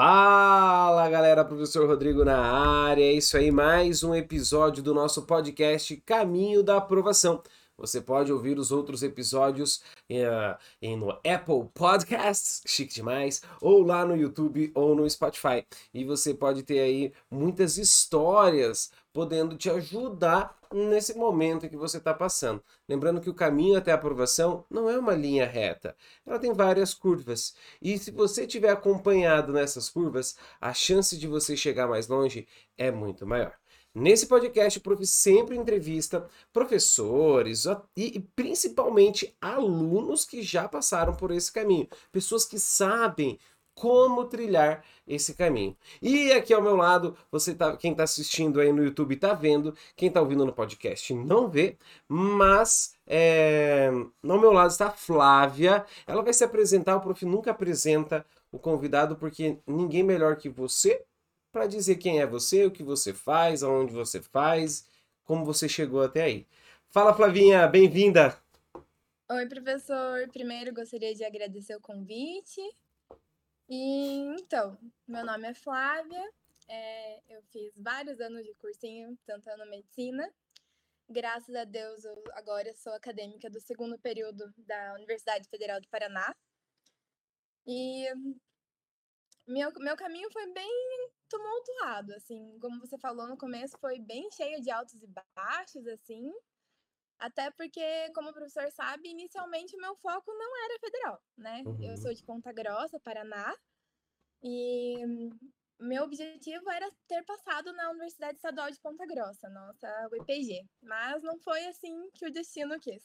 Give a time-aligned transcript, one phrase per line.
[0.00, 3.02] Fala galera, professor Rodrigo na área.
[3.02, 7.42] É isso aí, mais um episódio do nosso podcast Caminho da Aprovação.
[7.78, 14.16] Você pode ouvir os outros episódios uh, no Apple Podcasts, chique demais, ou lá no
[14.16, 15.64] YouTube ou no Spotify.
[15.94, 22.14] E você pode ter aí muitas histórias podendo te ajudar nesse momento que você está
[22.14, 22.62] passando.
[22.88, 26.94] Lembrando que o caminho até a aprovação não é uma linha reta, ela tem várias
[26.94, 27.54] curvas.
[27.82, 32.90] E se você tiver acompanhado nessas curvas, a chance de você chegar mais longe é
[32.90, 33.57] muito maior.
[33.98, 37.64] Nesse podcast, o prof sempre entrevista professores
[37.96, 43.40] e, principalmente alunos que já passaram por esse caminho, pessoas que sabem
[43.74, 45.76] como trilhar esse caminho.
[46.00, 49.74] E aqui ao meu lado, você tá, quem está assistindo aí no YouTube está vendo,
[49.96, 51.76] quem está ouvindo no podcast não vê,
[52.06, 53.88] mas é,
[54.22, 55.84] ao meu lado está a Flávia.
[56.06, 61.04] Ela vai se apresentar, o prof nunca apresenta o convidado porque ninguém melhor que você
[61.58, 64.88] para dizer quem é você, o que você faz, aonde você faz,
[65.24, 66.46] como você chegou até aí.
[66.88, 68.40] Fala, Flavinha, bem-vinda!
[69.28, 70.28] Oi, professor.
[70.28, 72.60] Primeiro gostaria de agradecer o convite
[73.68, 76.30] e então, meu nome é Flávia,
[76.68, 80.32] é, eu fiz vários anos de cursinho tentando medicina.
[81.10, 86.32] Graças a Deus, eu agora sou acadêmica do segundo período da Universidade Federal do Paraná.
[87.66, 88.06] E
[89.44, 94.60] meu, meu caminho foi bem tumultuado, assim, como você falou no começo, foi bem cheio
[94.60, 96.32] de altos e baixos, assim.
[97.18, 101.62] Até porque, como o professor sabe, inicialmente o meu foco não era federal, né?
[101.66, 101.82] Uhum.
[101.82, 103.54] Eu sou de Ponta Grossa, Paraná,
[104.42, 104.96] e
[105.80, 110.64] meu objetivo era ter passado na Universidade Estadual de Ponta Grossa, nossa UEPG.
[110.82, 113.02] Mas não foi assim que o destino quis.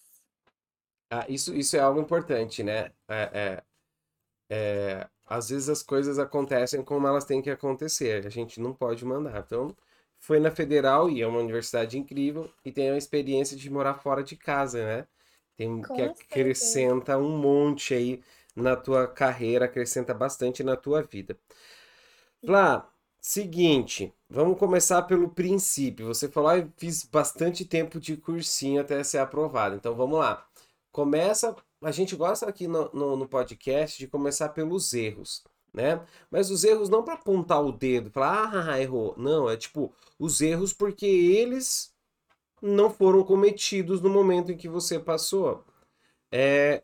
[1.09, 2.91] Ah, isso, isso é algo importante, né?
[3.07, 3.63] É, é,
[4.49, 8.25] é, às vezes as coisas acontecem como elas têm que acontecer.
[8.25, 9.43] A gente não pode mandar.
[9.45, 9.75] Então,
[10.19, 14.23] foi na Federal e é uma universidade incrível e tem a experiência de morar fora
[14.23, 15.07] de casa, né?
[15.57, 18.23] Tem Com que acrescenta um monte aí
[18.55, 21.37] na tua carreira, acrescenta bastante na tua vida.
[22.45, 22.89] Flá,
[23.21, 26.07] seguinte, vamos começar pelo princípio.
[26.07, 29.75] Você falou, ah, fiz bastante tempo de cursinho até ser aprovado.
[29.75, 30.45] Então vamos lá.
[30.91, 36.05] Começa, a gente gosta aqui no, no, no podcast de começar pelos erros né?
[36.29, 39.15] Mas os erros não para apontar o dedo, falar, ah, errou.
[39.17, 41.91] Não, é tipo, os erros porque eles
[42.61, 45.65] não foram cometidos no momento em que você passou.
[46.31, 46.83] É,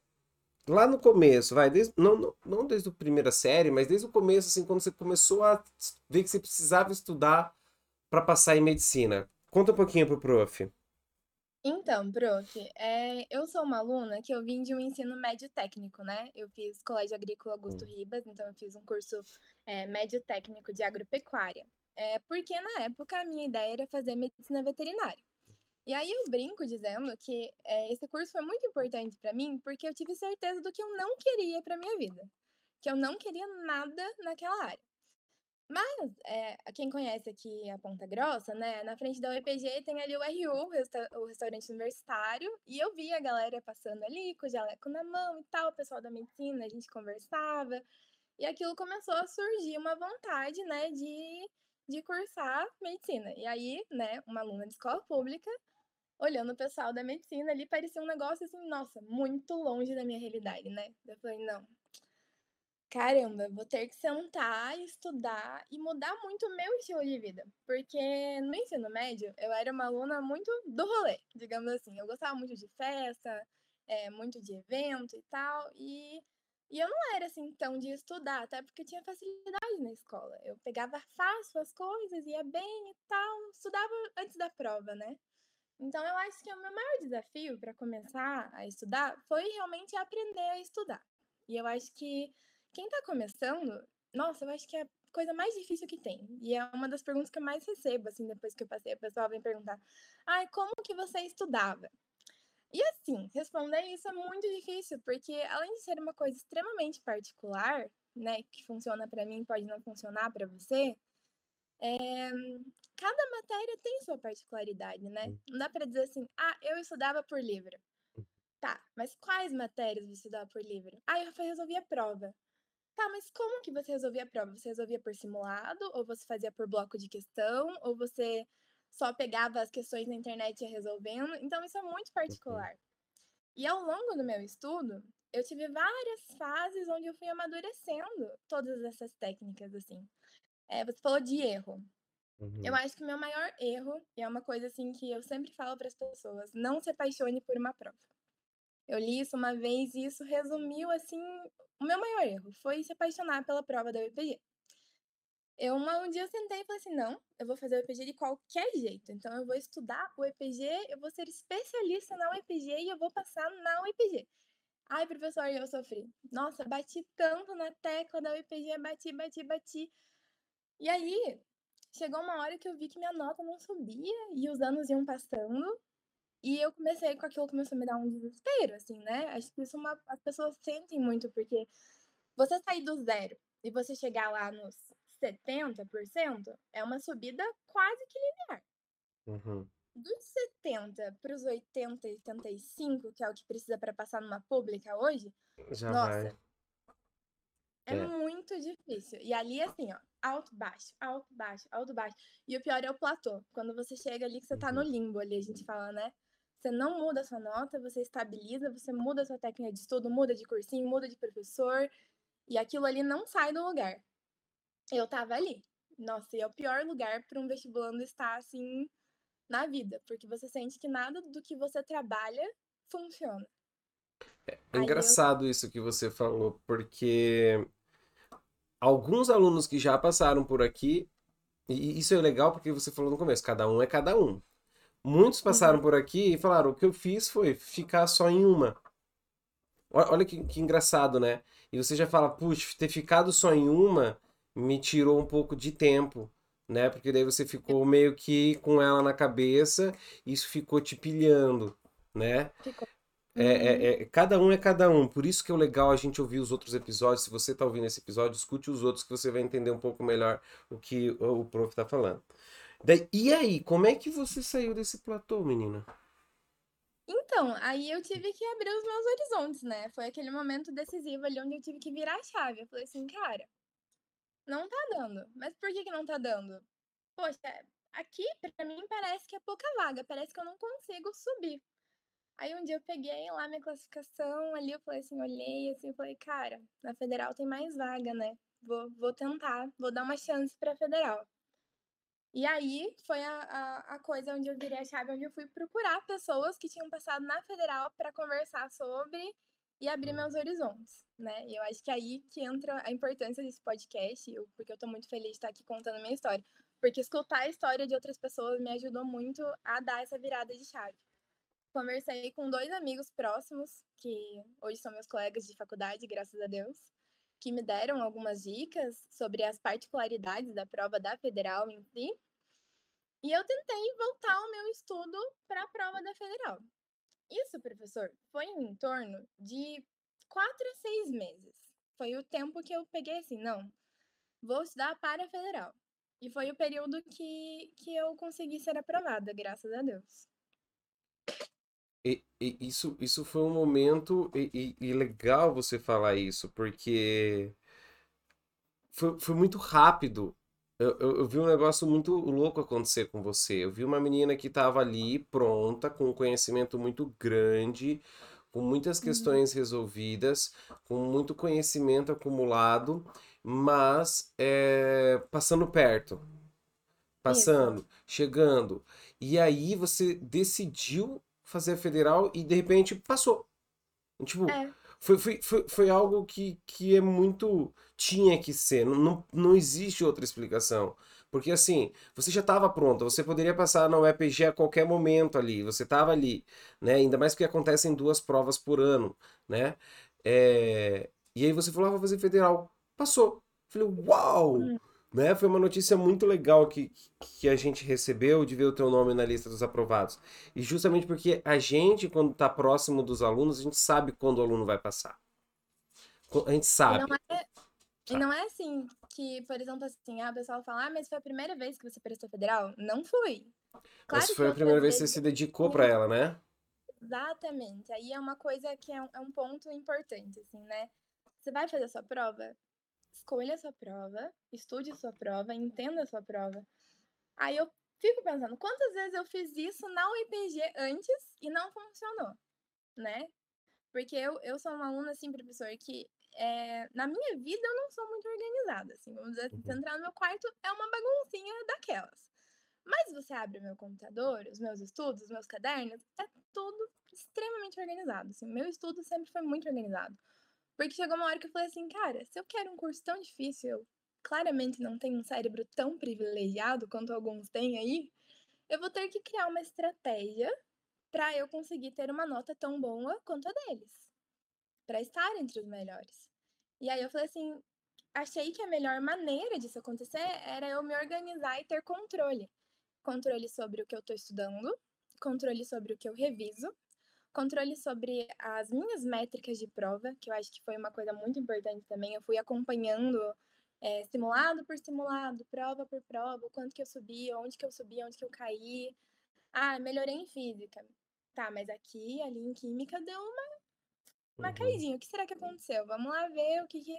[0.68, 4.48] lá no começo, vai, desde, não, não desde a primeira série, mas desde o começo,
[4.50, 5.64] assim, quando você começou a
[6.10, 7.54] ver que você precisava estudar
[8.10, 9.30] para passar em medicina.
[9.52, 10.70] Conta um pouquinho pro prof.
[11.64, 16.02] Então, prof, é, eu sou uma aluna que eu vim de um ensino médio técnico,
[16.04, 16.32] né?
[16.34, 17.88] Eu fiz Colégio Agrícola Augusto hum.
[17.88, 19.22] Ribas, então eu fiz um curso
[19.66, 21.66] é, médio técnico de agropecuária.
[21.98, 25.22] É, porque na época a minha ideia era fazer medicina veterinária.
[25.86, 27.50] E aí eu brinco dizendo que
[27.90, 31.18] esse curso foi muito importante para mim porque eu tive certeza do que eu não
[31.18, 32.22] queria para minha vida,
[32.82, 34.89] que eu não queria nada naquela área.
[35.70, 38.82] Mas, é, quem conhece aqui a Ponta Grossa, né?
[38.84, 42.94] Na frente da UEPG tem ali o RU, o, resta o restaurante universitário, e eu
[42.96, 46.10] vi a galera passando ali com o jaleco na mão e tal, o pessoal da
[46.10, 47.80] medicina, a gente conversava,
[48.40, 51.50] e aquilo começou a surgir uma vontade, né, de,
[51.88, 53.32] de cursar medicina.
[53.38, 55.52] E aí, né, uma aluna de escola pública,
[56.18, 60.20] olhando o pessoal da medicina ali, parecia um negócio assim, nossa, muito longe da minha
[60.20, 60.92] realidade, né?
[61.06, 61.64] Eu falei, não,
[62.90, 67.46] caramba, vou ter que sentar, estudar e mudar muito o meu estilo de vida.
[67.66, 71.98] Porque no ensino médio, eu era uma aluna muito do rolê, digamos assim.
[71.98, 73.48] Eu gostava muito de festa,
[73.88, 75.72] é, muito de evento e tal.
[75.76, 76.20] E,
[76.72, 80.38] e eu não era assim tão de estudar, até porque tinha facilidade na escola.
[80.44, 85.16] Eu pegava fácil as coisas, ia bem e tal, estudava antes da prova, né?
[85.80, 90.50] Então eu acho que o meu maior desafio para começar a estudar foi realmente aprender
[90.52, 91.02] a estudar.
[91.48, 92.34] E eu acho que
[92.74, 96.28] quem tá começando, nossa, eu acho que é a coisa mais difícil que tem.
[96.42, 98.94] E é uma das perguntas que eu mais recebo, assim, depois que eu passei.
[98.94, 99.80] A pessoa vem perguntar:
[100.28, 101.90] ai, como que você estudava?
[102.72, 107.90] E assim, responder isso é muito difícil, porque além de ser uma coisa extremamente particular,
[108.16, 110.96] né, que funciona para mim pode não funcionar para você,
[111.82, 112.30] é,
[112.96, 115.34] cada matéria tem sua particularidade, né?
[115.50, 117.76] Não dá para dizer assim, ah, eu estudava por livro.
[118.60, 121.02] Tá, mas quais matérias você estudava por livro?
[121.08, 122.36] Ah, eu resolvia a prova.
[123.00, 124.52] Tá, mas como que você resolvia a prova?
[124.58, 125.80] Você resolvia por simulado?
[125.94, 127.66] Ou você fazia por bloco de questão?
[127.82, 128.46] Ou você
[128.92, 131.34] só pegava as questões na internet e ia resolvendo?
[131.36, 132.76] Então, isso é muito particular.
[133.58, 135.04] E ao longo do meu estudo,
[135.34, 140.08] eu tive várias fases onde eu fui amadurecendo todas essas técnicas, assim.
[140.70, 141.84] É, você falou de erro.
[142.64, 142.76] Eu Uhum.
[142.76, 145.78] acho que o meu maior erro, e é uma coisa assim que eu sempre falo
[145.78, 147.98] para as pessoas, não se apaixone por uma prova.
[148.90, 151.22] Eu li isso uma vez e isso resumiu assim
[151.80, 154.42] o meu maior erro, foi se apaixonar pela prova da UEPG.
[155.60, 158.06] Eu uma um dia eu sentei e falei assim: "Não, eu vou fazer o EPG
[158.06, 162.78] de qualquer jeito, então eu vou estudar o EPG, eu vou ser especialista na UEPG
[162.80, 164.28] e eu vou passar na UEPG".
[164.90, 166.10] Ai, professor, eu sofri.
[166.32, 169.92] Nossa, bati tanto na tecla da UEPG, bati, bati, bati.
[170.80, 171.40] E aí,
[171.92, 175.06] chegou uma hora que eu vi que minha nota não subia e os anos iam
[175.06, 175.80] passando,
[176.44, 179.28] e eu comecei com aquilo começou a me dar um desespero, assim, né.
[179.30, 181.68] Acho que isso uma as pessoas sentem muito, porque
[182.38, 184.76] você sair do zero e você chegar lá nos
[185.24, 188.64] 70% é uma subida quase que linear.
[189.28, 189.70] Uhum.
[189.96, 190.24] Dos
[190.64, 195.34] 70 para os 80, 85, que é o que precisa para passar numa pública hoje,
[195.72, 196.24] Já vai.
[196.24, 196.40] nossa,
[197.86, 197.96] é É.
[197.96, 199.20] muito difícil.
[199.22, 202.16] E ali, assim, ó, alto, baixo, alto, baixo, alto, baixo.
[202.48, 203.44] E o pior é o platô.
[203.52, 204.88] Quando você chega ali que você tá no Uhum.
[204.90, 206.12] limbo ali, a gente fala, né?
[206.60, 210.10] Você não muda a sua nota, você estabiliza, você muda a sua técnica de estudo,
[210.10, 211.90] muda de cursinho, muda de professor,
[212.50, 214.02] e aquilo ali não sai do lugar.
[214.92, 215.64] Eu estava ali.
[215.98, 218.90] Nossa, e é o pior lugar para um vestibulando estar, assim,
[219.48, 222.46] na vida, porque você sente que nada do que você trabalha
[222.90, 223.48] funciona.
[224.46, 227.66] É eu engraçado isso que você falou, porque
[228.82, 231.10] alguns alunos que já passaram por aqui,
[231.70, 234.42] e isso é legal porque você falou no começo, cada um é cada um.
[235.04, 238.46] Muitos passaram uhum, por aqui e falaram: o que eu fiz foi ficar só em
[238.46, 238.78] uma.
[239.92, 241.42] Olha que, que engraçado, né?
[241.72, 244.18] E você já fala: puxa, ter ficado só em uma
[244.56, 246.30] me tirou um pouco de tempo,
[246.68, 246.90] né?
[246.90, 249.94] Porque daí você ficou meio que com ela na cabeça,
[250.26, 251.76] e isso ficou te pilhando,
[252.14, 252.52] né?
[252.64, 252.88] ficou.
[253.36, 253.90] É, Uhum.
[254.00, 256.22] é- é- cada um é cada um, por isso que é o legal a gente
[256.22, 257.24] ouvir os outros episódios.
[257.24, 260.04] Se você tá ouvindo esse episódio, escute os outros que você vai entender um pouco
[260.04, 262.22] melhor o que o, prof tá falando.
[263.14, 265.86] E aí, como é que você saiu desse platô, menina?
[267.08, 271.40] Então, aí eu tive que abrir os meus horizontes, né, foi aquele momento decisivo ali
[271.42, 273.46] onde eu tive que virar a chave, eu falei assim: "Cara,
[274.48, 276.62] não tá dando, mas por que que não tá dando?
[277.16, 277.40] Poxa,
[277.94, 278.24] aqui
[278.58, 281.62] pra mim parece que é pouca vaga, parece que eu não consigo subir".
[282.38, 286.16] Aí um dia eu peguei lá minha classificação ali, eu falei assim, olhei assim, falei:
[286.18, 290.76] "Cara, na federal tem mais vaga, né, vou vou tentar, vou dar uma chance pra
[290.78, 291.28] federal".
[292.34, 295.48] E aí foi a a a coisa onde eu virei a chave, onde eu fui
[295.48, 299.20] procurar pessoas que tinham passado na federal para conversar sobre
[299.82, 301.48] e abrir meus horizontes, né.
[301.48, 304.78] E eu acho que é aí que entra a importância desse podcast, eu porque eu
[304.78, 306.44] tô muito feliz de estar aqui contando a minha história,
[306.82, 310.66] porque escutar a história de outras pessoas me ajudou muito a dar essa virada de
[310.66, 310.96] chave.
[311.74, 316.78] Conversei com 2 amigos próximos, que hoje são meus colegas de faculdade, graças a Deus,
[317.40, 322.10] que me deram algumas dicas sobre as particularidades da prova da federal em si,
[323.24, 326.60] e eu tentei voltar o meu estudo para a prova da federal.
[327.32, 329.84] Isso, professor, foi em torno de
[330.30, 331.58] 4 a 6 meses.
[331.98, 333.72] Foi o tempo que eu peguei assim: "Não,
[334.42, 335.76] vou estudar para a federal".
[336.22, 340.29] E foi o período que que eu consegui ser aprovada, graças a Deus.
[342.06, 347.54] E, e isso, isso foi um momento e, e- legal você falar isso, porque
[348.92, 350.36] foi, foi muito rápido.
[350.78, 353.66] Eu, eu, eu vi um negócio muito louco acontecer com você.
[353.66, 358.02] Eu vi uma menina que estava ali pronta, com um conhecimento muito grande,
[358.52, 359.02] com muitas Uhum.
[359.02, 360.54] questões resolvidas,
[360.86, 363.06] com muito conhecimento acumulado,
[363.44, 366.20] mas é, passando perto,
[367.30, 367.64] Isso.
[367.64, 368.84] passando, chegando.
[369.20, 373.46] E aí você decidiu fazer a federal e de repente passou.
[374.26, 374.72] Tipo, É.
[375.00, 377.74] foi, foi, foi, foi algo que, que é muito.
[377.98, 380.96] Tinha que ser, não, não, não existe outra explicação.
[381.32, 385.62] Porque assim, você já estava pronta, você poderia passar na UEPG a qualquer momento ali,
[385.64, 386.44] você estava ali,
[386.82, 386.96] né?
[386.96, 389.16] Ainda mais porque acontecem duas provas por ano,
[389.48, 389.76] né?
[390.24, 392.72] É, E aí você falou, ah, vou fazer federal.
[392.98, 393.42] Passou.
[393.70, 394.58] Falei, uau!
[394.58, 394.78] Hum.
[395.14, 395.34] Né?
[395.36, 396.92] Foi uma notícia muito legal que,
[397.40, 400.20] que a gente recebeu de ver o teu nome na lista dos aprovados.
[400.56, 404.42] E justamente porque a gente, quando está próximo dos alunos, a gente sabe quando o
[404.44, 405.18] aluno vai passar.
[406.48, 407.46] A gente E não sabe, é
[408.10, 408.18] e sabe?
[408.18, 411.22] não é assim que, por exemplo, assim, ah, o pessoal fala: "Ah, mas foi a
[411.22, 412.74] primeira vez que você prestou federal?".
[412.78, 413.46] Não fui.
[414.12, 416.38] Mas Claro que foi a primeira vez que você se dedicou para ela, né?
[417.02, 417.92] exatamente.
[417.92, 420.90] Aí é uma coisa que é um é um ponto importante, assim, né.
[421.42, 422.56] Você vai fazer a sua prova?
[423.20, 426.66] Escolha a sua prova, estude sua prova, entenda sua prova.
[427.36, 432.34] Aí eu fico pensando, quantas vezes eu fiz isso na UEPG antes e não funcionou,
[432.96, 433.28] né.
[433.92, 437.90] Porque eu, eu sou uma aluna, assim, professor, que é, na minha vida eu não
[437.90, 439.78] sou muito organizada, assim, vamos dizer assim, se Uhum.
[439.78, 442.32] entrar no meu quarto é uma baguncinha daquelas.
[442.86, 447.80] Mas você abre o meu computador, os meus estudos, os meus cadernos, é tudo extremamente
[447.80, 450.18] organizado, assim, meu estudo sempre foi muito organizado.
[450.80, 453.20] Porque chegou uma hora que eu falei assim, cara, se eu quero um curso tão
[453.20, 453.88] difícil, eu
[454.24, 458.10] claramente não tenho um cérebro tão privilegiado quanto alguns têm aí,
[458.70, 460.50] eu vou ter que criar uma estratégia
[461.12, 464.10] para eu conseguir ter uma nota tão boa quanto a deles,
[464.88, 466.32] para estar entre os melhores.
[466.80, 467.62] E aí eu falei assim,
[468.14, 472.50] achei que a melhor maneira disso acontecer era eu me organizar e ter controle.
[473.04, 474.74] Controle sobre o que eu estou estudando,
[475.20, 476.74] controle sobre o que eu reviso,
[477.34, 481.40] controle sobre as minhas métricas de prova, que eu acho que foi uma coisa muito
[481.40, 482.14] importante também.
[482.14, 483.20] Eu fui acompanhando
[483.82, 487.72] é, simulado por simulado, prova por prova, o quanto que eu subi, onde que eu
[487.72, 488.96] subi, onde que eu caí.
[489.54, 490.86] Ah, melhorei em física.
[491.36, 493.44] Tá, mas aqui, ali em química, deu uma,
[494.40, 494.54] uma Uhum.
[494.54, 494.96] caidinha.
[494.96, 495.86] O que será que aconteceu?
[495.88, 496.98] Vamos lá ver o que que.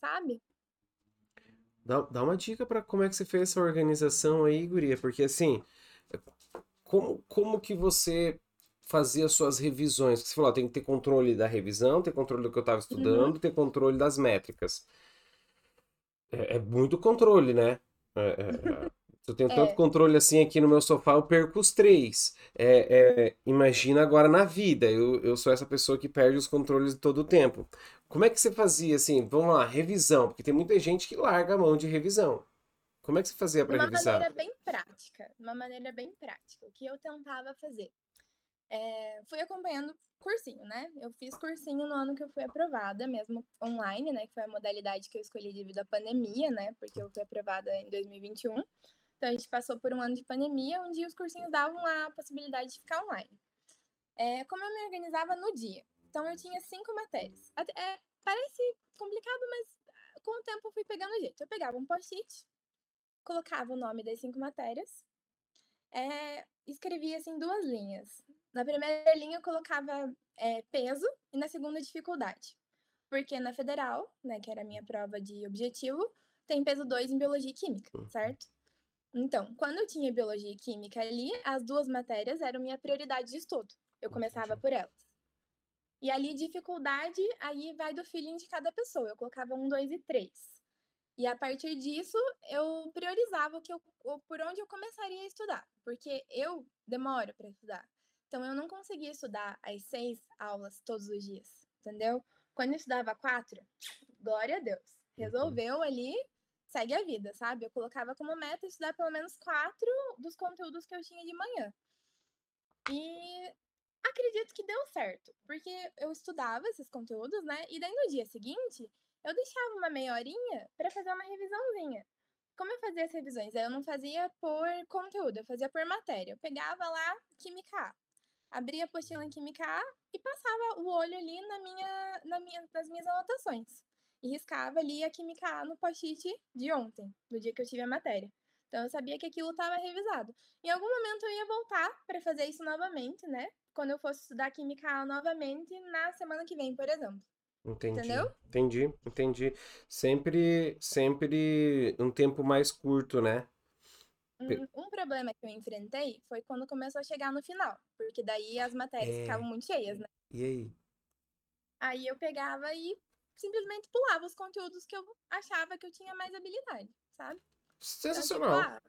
[0.00, 0.42] Sabe?
[1.84, 5.22] Dá, dá uma dica para como é que você fez essa organização aí, guria, porque
[5.22, 5.62] assim,
[6.84, 8.40] como, como que você
[8.86, 10.20] fazia suas revisões?
[10.20, 12.80] Você falou, ó, tem que ter controle da revisão, ter controle do que eu estava
[12.90, 13.32] Uhum.
[13.32, 14.86] estudando, ter controle das métricas.
[16.30, 17.78] É, é muito controle, né?
[18.16, 18.90] É, é, é.
[19.22, 22.36] Se eu tenho tanto É, controle assim aqui no meu sofá, eu perco os três.
[22.56, 27.18] É, imagina agora na vida, eu, eu sou essa pessoa que perde os controles todo
[27.18, 27.68] o tempo.
[28.08, 29.26] Como é que você fazia assim?
[29.28, 32.44] Vamos lá, revisão, porque tem muita gente que larga a mão de revisão.
[33.02, 34.28] Como é que você fazia de para uma revisar?
[34.28, 35.30] maneira bem prática.
[35.36, 36.66] De uma maneira bem prática.
[36.66, 37.92] O que eu tentava fazer?
[38.70, 40.90] É, fui acompanhando cursinho, né?
[41.00, 44.26] Eu fiz cursinho no ano que eu fui aprovada, mesmo online, né?
[44.26, 46.72] Que foi a modalidade que eu escolhi devido à pandemia, né?
[46.80, 48.62] Porque eu fui aprovada em 2021.
[49.16, 52.72] Então a gente passou por um ano de pandemia, onde os cursinhos davam a possibilidade
[52.72, 53.30] de ficar online.
[54.18, 55.84] É, como eu me organizava no dia?
[56.08, 57.52] Então eu tinha cinco matérias.
[57.54, 61.40] Até- é, parece complicado, mas ah, com o tempo eu fui pegando jeito.
[61.40, 62.46] Eu pegava um post-it,
[63.24, 65.04] colocava o nome das cinco matérias,
[65.92, 68.24] é, escrevia assim duas linhas.
[68.56, 72.56] Na primeira linha eu colocava é, peso e na segunda dificuldade.
[73.10, 76.02] Porque na federal, né, que era a minha prova de objetivo,
[76.46, 78.08] tem peso 2 em biologia e química, Uhum.
[78.08, 78.46] certo?
[79.12, 83.36] Então, quando eu tinha biologia e química ali, as duas matérias eram minha prioridade de
[83.36, 83.74] estudo.
[84.00, 84.62] Eu começava Entendi.
[84.62, 85.06] por elas.
[86.00, 89.06] E ali, dificuldade, aí vai do feeling de cada pessoa.
[89.10, 90.62] Eu colocava um, dois e três.
[91.18, 92.16] E a partir disso,
[92.50, 93.82] eu priorizava o que eu,
[94.26, 95.68] por onde eu começaria a estudar.
[95.84, 97.86] Porque eu demoro para estudar.
[98.26, 102.24] Então, eu não conseguia estudar as seis aulas todos os dias, entendeu?
[102.54, 103.60] Quando eu estudava quatro,
[104.20, 104.98] glória a Deus.
[105.16, 105.24] Uhum.
[105.24, 106.14] Resolveu ali,
[106.68, 107.64] segue a vida, sabe?
[107.64, 111.72] Eu colocava como meta estudar pelo menos quatro dos conteúdos que eu tinha de manhã.
[112.90, 113.52] E
[114.04, 117.64] acredito que deu certo, porque eu estudava esses conteúdos, né?
[117.68, 118.90] E daí no dia seguinte,
[119.24, 122.06] eu deixava uma meia horinha para fazer uma revisãozinha.
[122.56, 123.54] Como eu fazia as revisões?
[123.54, 126.32] Eu não fazia por conteúdo, eu fazia por matéria.
[126.32, 127.94] Eu pegava lá Química A,
[128.50, 132.68] abria a apostila em Química A e passava o olho ali na minha, na minha,
[132.72, 133.84] nas minhas anotações.
[134.22, 136.22] E riscava ali a Química A no post-it
[136.54, 138.30] de ontem, do dia que eu tive a matéria.
[138.68, 140.34] Então eu sabia que aquilo estava revisado.
[140.62, 143.46] Em algum momento eu ia voltar para fazer isso novamente, né?
[143.72, 147.20] Quando eu fosse estudar Química A novamente na semana que vem, por exemplo.
[147.64, 148.30] Entendi, Entendeu?
[148.46, 149.54] entendi, entendi.
[149.88, 153.46] Sempre, sempre um tempo mais curto, né?
[154.40, 158.58] Um, um problema que eu enfrentei foi quando começou a chegar no final, porque daí
[158.58, 160.06] as matérias ficavam É, muito cheias, né?
[160.30, 160.76] e aí?
[161.80, 162.98] Aí eu pegava e
[163.36, 167.40] simplesmente pulava os conteúdos que eu achava que eu tinha mais habilidade, sabe?
[168.08, 168.66] Então, tipo, Sensacional.
[168.66, 168.80] ah,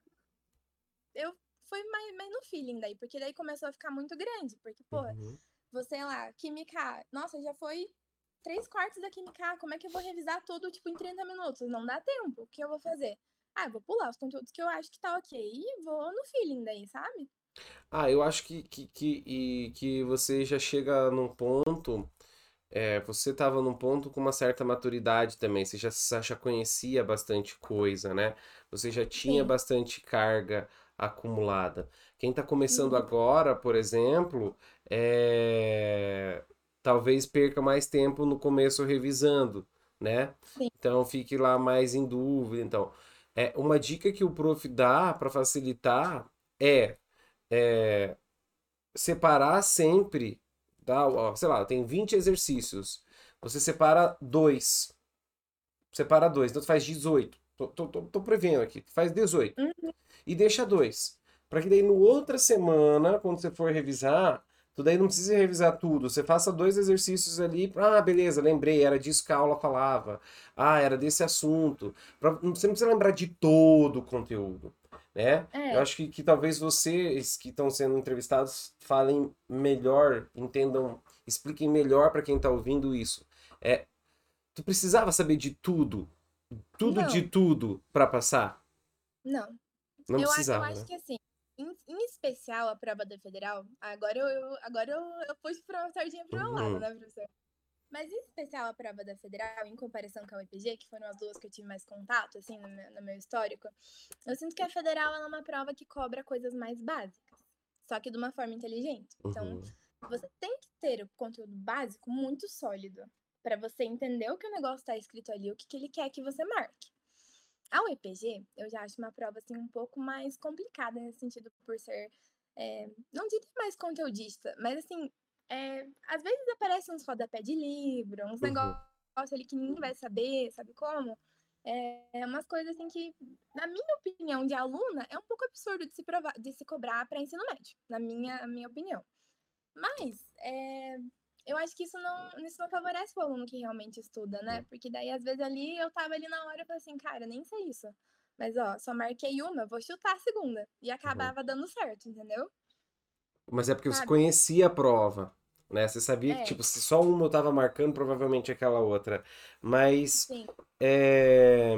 [1.14, 1.36] eu
[1.68, 5.02] fui mais, mais no feeling daí, porque daí começou a ficar muito grande, porque, pô,
[5.02, 5.40] Uhum.
[5.72, 7.88] você lá, Química, nossa, já foi
[8.44, 11.68] três quartos da Química, como é que eu vou revisar tudo, tipo, em 30 minutos?
[11.70, 13.18] Não dá tempo, o que eu vou fazer?
[13.58, 16.64] Ah, vou pular os conteúdos que eu acho que tá ok e vou no feeling
[16.64, 17.30] daí, sabe?
[17.92, 22.10] Ah, eu acho que, que, que, e- que você já chega num ponto.
[22.72, 25.66] É, você estava num ponto com uma certa maturidade também.
[25.66, 25.90] Você já,
[26.22, 28.36] já conhecia bastante coisa, né?
[28.72, 29.46] Você já tinha Sim.
[29.46, 31.90] bastante carga acumulada.
[32.20, 32.98] Quem está começando Uhum.
[32.98, 34.56] agora, por exemplo,
[34.90, 36.44] é,
[36.84, 39.68] talvez perca mais tempo no começo revisando,
[40.00, 40.34] né?
[40.58, 40.70] Sim.
[40.80, 42.64] Então fique lá mais em dúvida.
[42.64, 42.92] Então,
[43.38, 46.28] é uma dica que o prof dá para facilitar
[46.60, 46.98] é
[47.52, 48.18] é,
[48.96, 50.42] separar sempre,
[50.86, 51.08] tá?
[51.08, 53.04] Ó, sei lá, tem 20 exercícios.
[53.42, 54.92] Você separa dois.
[55.94, 57.38] Separa dois, então tu faz 18.
[57.56, 58.84] Tô, tô, tô, tô prevendo aqui.
[58.94, 59.60] Faz 18.
[59.62, 59.94] Uhum.
[60.26, 61.18] E deixa dois.
[61.50, 64.44] Para que daí no outra semana, quando você for revisar,
[64.78, 66.08] Tu daí não precisa revisar tudo.
[66.08, 67.74] Você faça dois exercícios ali.
[67.76, 70.22] Ah, beleza, lembrei, era disso que a aula falava.
[70.56, 71.96] Ah, era desse assunto.
[72.20, 74.72] Pra, você não precisa lembrar de todo o conteúdo.
[75.16, 75.48] Né?
[75.52, 75.76] É.
[75.76, 82.12] Eu acho que, que talvez vocês que estão sendo entrevistados falem melhor, entendam, expliquem melhor
[82.12, 83.26] para quem está ouvindo isso.
[83.60, 83.88] É,
[84.54, 86.08] tu precisava saber de tudo,
[86.78, 87.08] tudo Não.
[87.08, 88.62] de tudo para passar?
[89.26, 89.58] Não.
[90.08, 90.88] Não eu, precisava, eu acho né?
[90.88, 91.18] que assim,
[91.58, 95.92] em, em especial a prova da federal, agora eu, eu- agora eu, eu puxo pra
[95.92, 96.80] sardinha pro meu lado, Uhum.
[96.80, 97.26] né, professor?
[97.90, 101.18] Mas em especial a prova da federal, em comparação com a UEPG, que foram as
[101.18, 103.70] duas que eu tive mais contato, assim, no meu, no meu histórico,
[104.26, 107.40] eu sinto que a federal é uma prova que cobra coisas mais básicas,
[107.88, 109.16] só que de uma forma inteligente.
[109.26, 109.62] Então, Uhum.
[110.10, 113.04] você tem que ter o conteúdo básico muito sólido
[113.42, 116.10] para você entender o que o negócio está escrito ali, o que, que ele quer
[116.10, 116.92] que você marque.
[117.72, 121.78] A UEPG, eu já acho uma prova assim um pouco mais complicada nesse sentido por
[121.80, 122.10] ser,
[122.58, 125.12] é, não diria mais conteudista, mas assim,
[125.50, 128.48] é, às vezes aparecem uns rodapé de livro, uns Uhum.
[128.48, 131.18] negócios ali que ninguém vai saber, sabe como?
[131.66, 133.14] É, umas coisas assim que,
[133.56, 137.06] na minha opinião de aluna, é um pouco absurdo de se, provar, de se cobrar
[137.08, 139.06] para ensino médio, na minha, minha opinião.
[139.76, 140.98] Mas é,
[141.48, 144.64] eu acho que isso não, isso não favorece o aluno que realmente estuda, né?
[144.70, 147.44] Porque daí, às vezes, ali eu tava ali na hora e falei assim, cara, nem
[147.44, 147.88] sei isso.
[148.38, 150.68] Mas, ó, só marquei uma, vou chutar a segunda.
[150.82, 152.50] E acabava dando certo, entendeu?
[153.52, 154.08] Mas é porque você Sabe?
[154.08, 155.34] conhecia a prova,
[155.70, 155.88] né?
[155.88, 156.44] Você sabia que, É.
[156.44, 159.24] tipo, se só uma eu tava marcando, provavelmente aquela outra.
[159.62, 160.46] Mas, Sim.
[160.80, 161.76] é...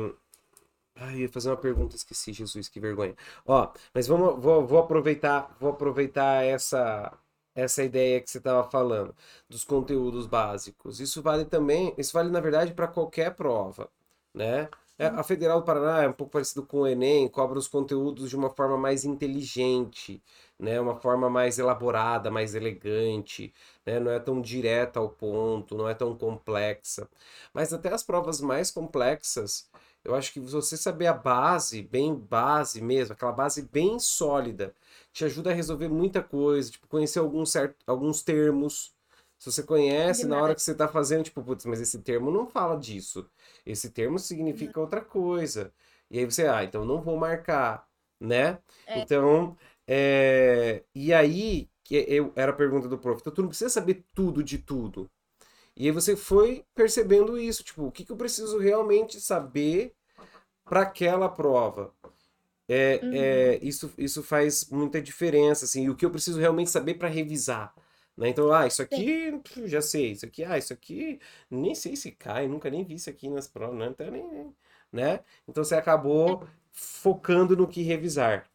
[0.95, 3.15] Ai, ia fazer uma pergunta, esqueci, Jesus, que vergonha.
[3.45, 7.17] Ó, mas vamos, vou, vou aproveitar, vou aproveitar essa,
[7.59, 9.15] essa ideia que você estava falando,
[9.49, 10.99] dos conteúdos básicos.
[10.99, 13.89] Isso vale também, isso vale, na verdade, para qualquer prova,
[14.33, 14.69] né?
[14.97, 18.29] É, A Federal do Paraná é um pouco parecido com o Enem, cobra os conteúdos
[18.29, 20.21] de uma forma mais inteligente,
[20.59, 20.79] né?
[20.79, 23.53] Uma forma mais elaborada, mais elegante,
[23.85, 23.97] né?
[23.99, 27.07] Não é tão direta ao ponto, não é tão complexa.
[27.53, 29.69] Mas até as provas mais complexas,
[30.09, 34.73] eu acho que você saber a base, bem base mesmo, aquela base bem sólida,
[35.13, 38.93] te ajuda a resolver muita coisa, tipo, conhecer alguns, certo, alguns termos.
[39.37, 42.47] Se você conhece, na hora que você está fazendo, tipo, putz, mas esse termo não
[42.47, 43.29] fala disso.
[43.65, 45.71] Esse termo significa outra coisa.
[46.09, 47.87] E aí você, ah, então não vou marcar,
[48.19, 48.59] né?
[48.87, 48.99] É.
[48.99, 49.55] Então,
[49.87, 50.83] é...
[50.93, 54.43] e aí, que eu, era a pergunta do prof, então tu não precisa saber tudo
[54.43, 55.09] de tudo.
[55.77, 59.95] E aí você foi percebendo isso, tipo, o que que eu preciso realmente saber
[60.69, 61.93] para aquela prova?
[62.69, 63.13] É, Uhum.
[63.13, 67.09] é, isso, isso faz muita diferença, assim, e o que eu preciso realmente saber para
[67.09, 67.73] revisar,
[68.17, 68.29] né?
[68.29, 72.11] Então, ah, isso aqui pf, já sei, isso aqui, ah, isso aqui nem sei se
[72.11, 73.87] cai, nunca nem vi isso aqui nas provas, né?
[73.87, 74.55] Então, nem,
[74.91, 75.21] né?
[75.47, 78.49] Então você acabou focando no que revisar.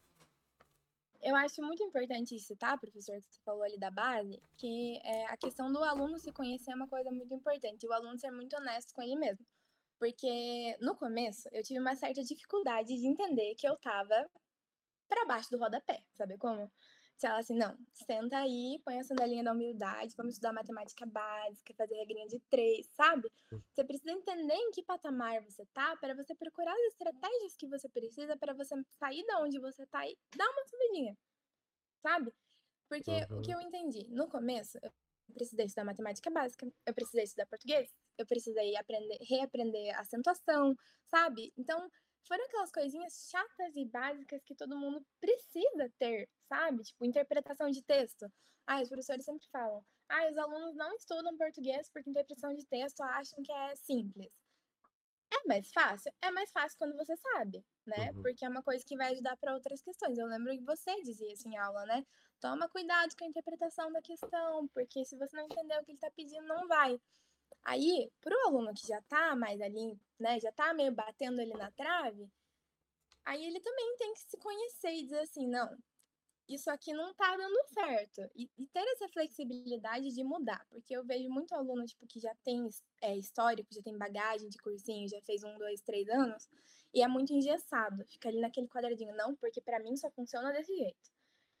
[1.21, 5.35] Eu acho muito importante citar, professor, que você falou ali da base, que é, a
[5.37, 7.83] questão do aluno se conhecer é uma coisa muito importante.
[7.83, 9.45] E o aluno ser muito honesto com ele mesmo.
[10.05, 14.29] Porque no começo eu tive uma certa dificuldade de entender que eu tava
[15.09, 16.71] para baixo do rodapé, sabe como?
[17.17, 21.73] Se ela assim, não, senta aí, põe a sandalinha da humildade, vamos estudar matemática básica,
[21.73, 23.31] fazer regrinha de três, sabe?
[23.73, 27.89] Você precisa entender em que patamar você tá para você procurar as estratégias que você
[27.89, 31.17] precisa para você sair da onde você tá e dar uma subidinha,
[32.03, 32.31] sabe?
[32.87, 33.55] Porque o que Uhum.
[33.55, 34.91] eu entendi, no começo, eu
[35.33, 40.75] precisei estudar matemática básica, eu precisei estudar português, eu precisei aprender, reaprender acentuação,
[41.09, 41.51] sabe?
[41.57, 41.89] Então,
[42.27, 46.83] foram aquelas coisinhas chatas e básicas que todo mundo precisa ter, sabe?
[46.83, 48.31] Tipo, interpretação de texto.
[48.67, 53.01] Ah, os professores sempre falam, ah, os alunos não estudam português porque interpretação de texto
[53.01, 54.31] acham que é simples.
[55.33, 56.11] É mais fácil?
[56.21, 58.11] É mais fácil quando você sabe, né?
[58.11, 58.21] Uhum.
[58.21, 60.17] Porque é uma coisa que vai ajudar para outras questões.
[60.17, 62.05] Eu lembro que você dizia isso em aula, né?
[62.39, 65.97] Toma cuidado com a interpretação da questão, porque se você não entender o que ele
[65.97, 66.99] está pedindo, não vai.
[67.63, 71.53] Aí, para o aluno que já está mais ali, né, já está meio batendo ali
[71.53, 72.29] na trave,
[73.25, 75.75] aí ele também tem que se conhecer e dizer assim, não,
[76.47, 78.29] isso aqui não tá dando certo.
[78.35, 82.35] E, e ter essa flexibilidade de mudar, porque eu vejo muito aluno, tipo, que já
[82.43, 82.69] tem
[83.01, 86.47] é, histórico, já tem bagagem de cursinho, já fez um, dois, três anos,
[86.93, 90.75] e é muito engessado, fica ali naquele quadradinho, não, porque para mim só funciona desse
[90.75, 91.14] jeito.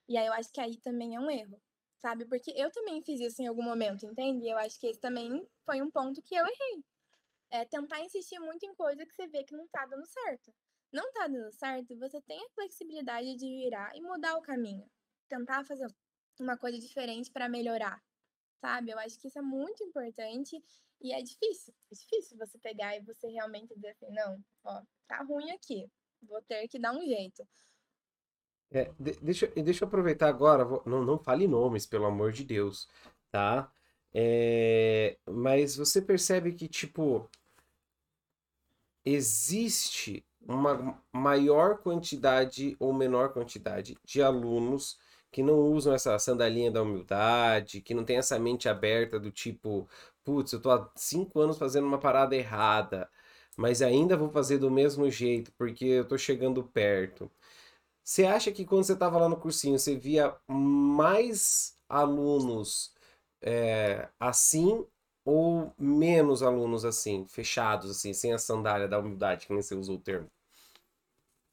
[0.07, 1.61] E aí eu acho que aí também é um erro,
[1.97, 2.25] sabe?
[2.25, 4.45] Porque eu também fiz isso em algum momento, entende?
[4.45, 6.83] E eu acho que esse também foi um ponto que eu errei.
[7.51, 10.53] É tentar insistir muito em coisa que você vê que não tá dando certo.
[10.91, 14.89] Não tá dando certo, você tem a flexibilidade de virar e mudar o caminho.
[15.27, 15.87] Tentar fazer
[16.39, 18.01] uma coisa diferente para melhorar,
[18.61, 18.91] sabe?
[18.91, 20.61] Eu acho que isso é muito importante
[21.01, 21.73] e é difícil.
[21.91, 25.89] É difícil você pegar e você realmente dizer assim, não, ó, tá ruim aqui.
[26.21, 27.47] Vou ter que dar um jeito.
[28.71, 32.43] É, de- deixa, deixa eu aproveitar agora, vou- não, não fale nomes, pelo amor de
[32.43, 32.87] Deus,
[33.31, 33.71] tá?
[34.13, 37.29] É, mas você percebe que, tipo,
[39.03, 44.97] existe uma maior quantidade ou menor quantidade de alunos
[45.31, 49.87] que não usam essa sandalinha da humildade, que não tem essa mente aberta do tipo,
[50.23, 53.09] putz, eu tô há cinco anos fazendo uma parada errada,
[53.57, 57.29] mas ainda vou fazer do mesmo jeito porque eu tô chegando perto.
[58.05, 62.93] Você acha que quando você estava lá no cursinho, você via mais alunos
[63.41, 64.87] é, assim
[65.25, 69.97] ou menos alunos assim, fechados, assim, sem a sandália da humildade, que nem você usou
[69.97, 70.29] o termo?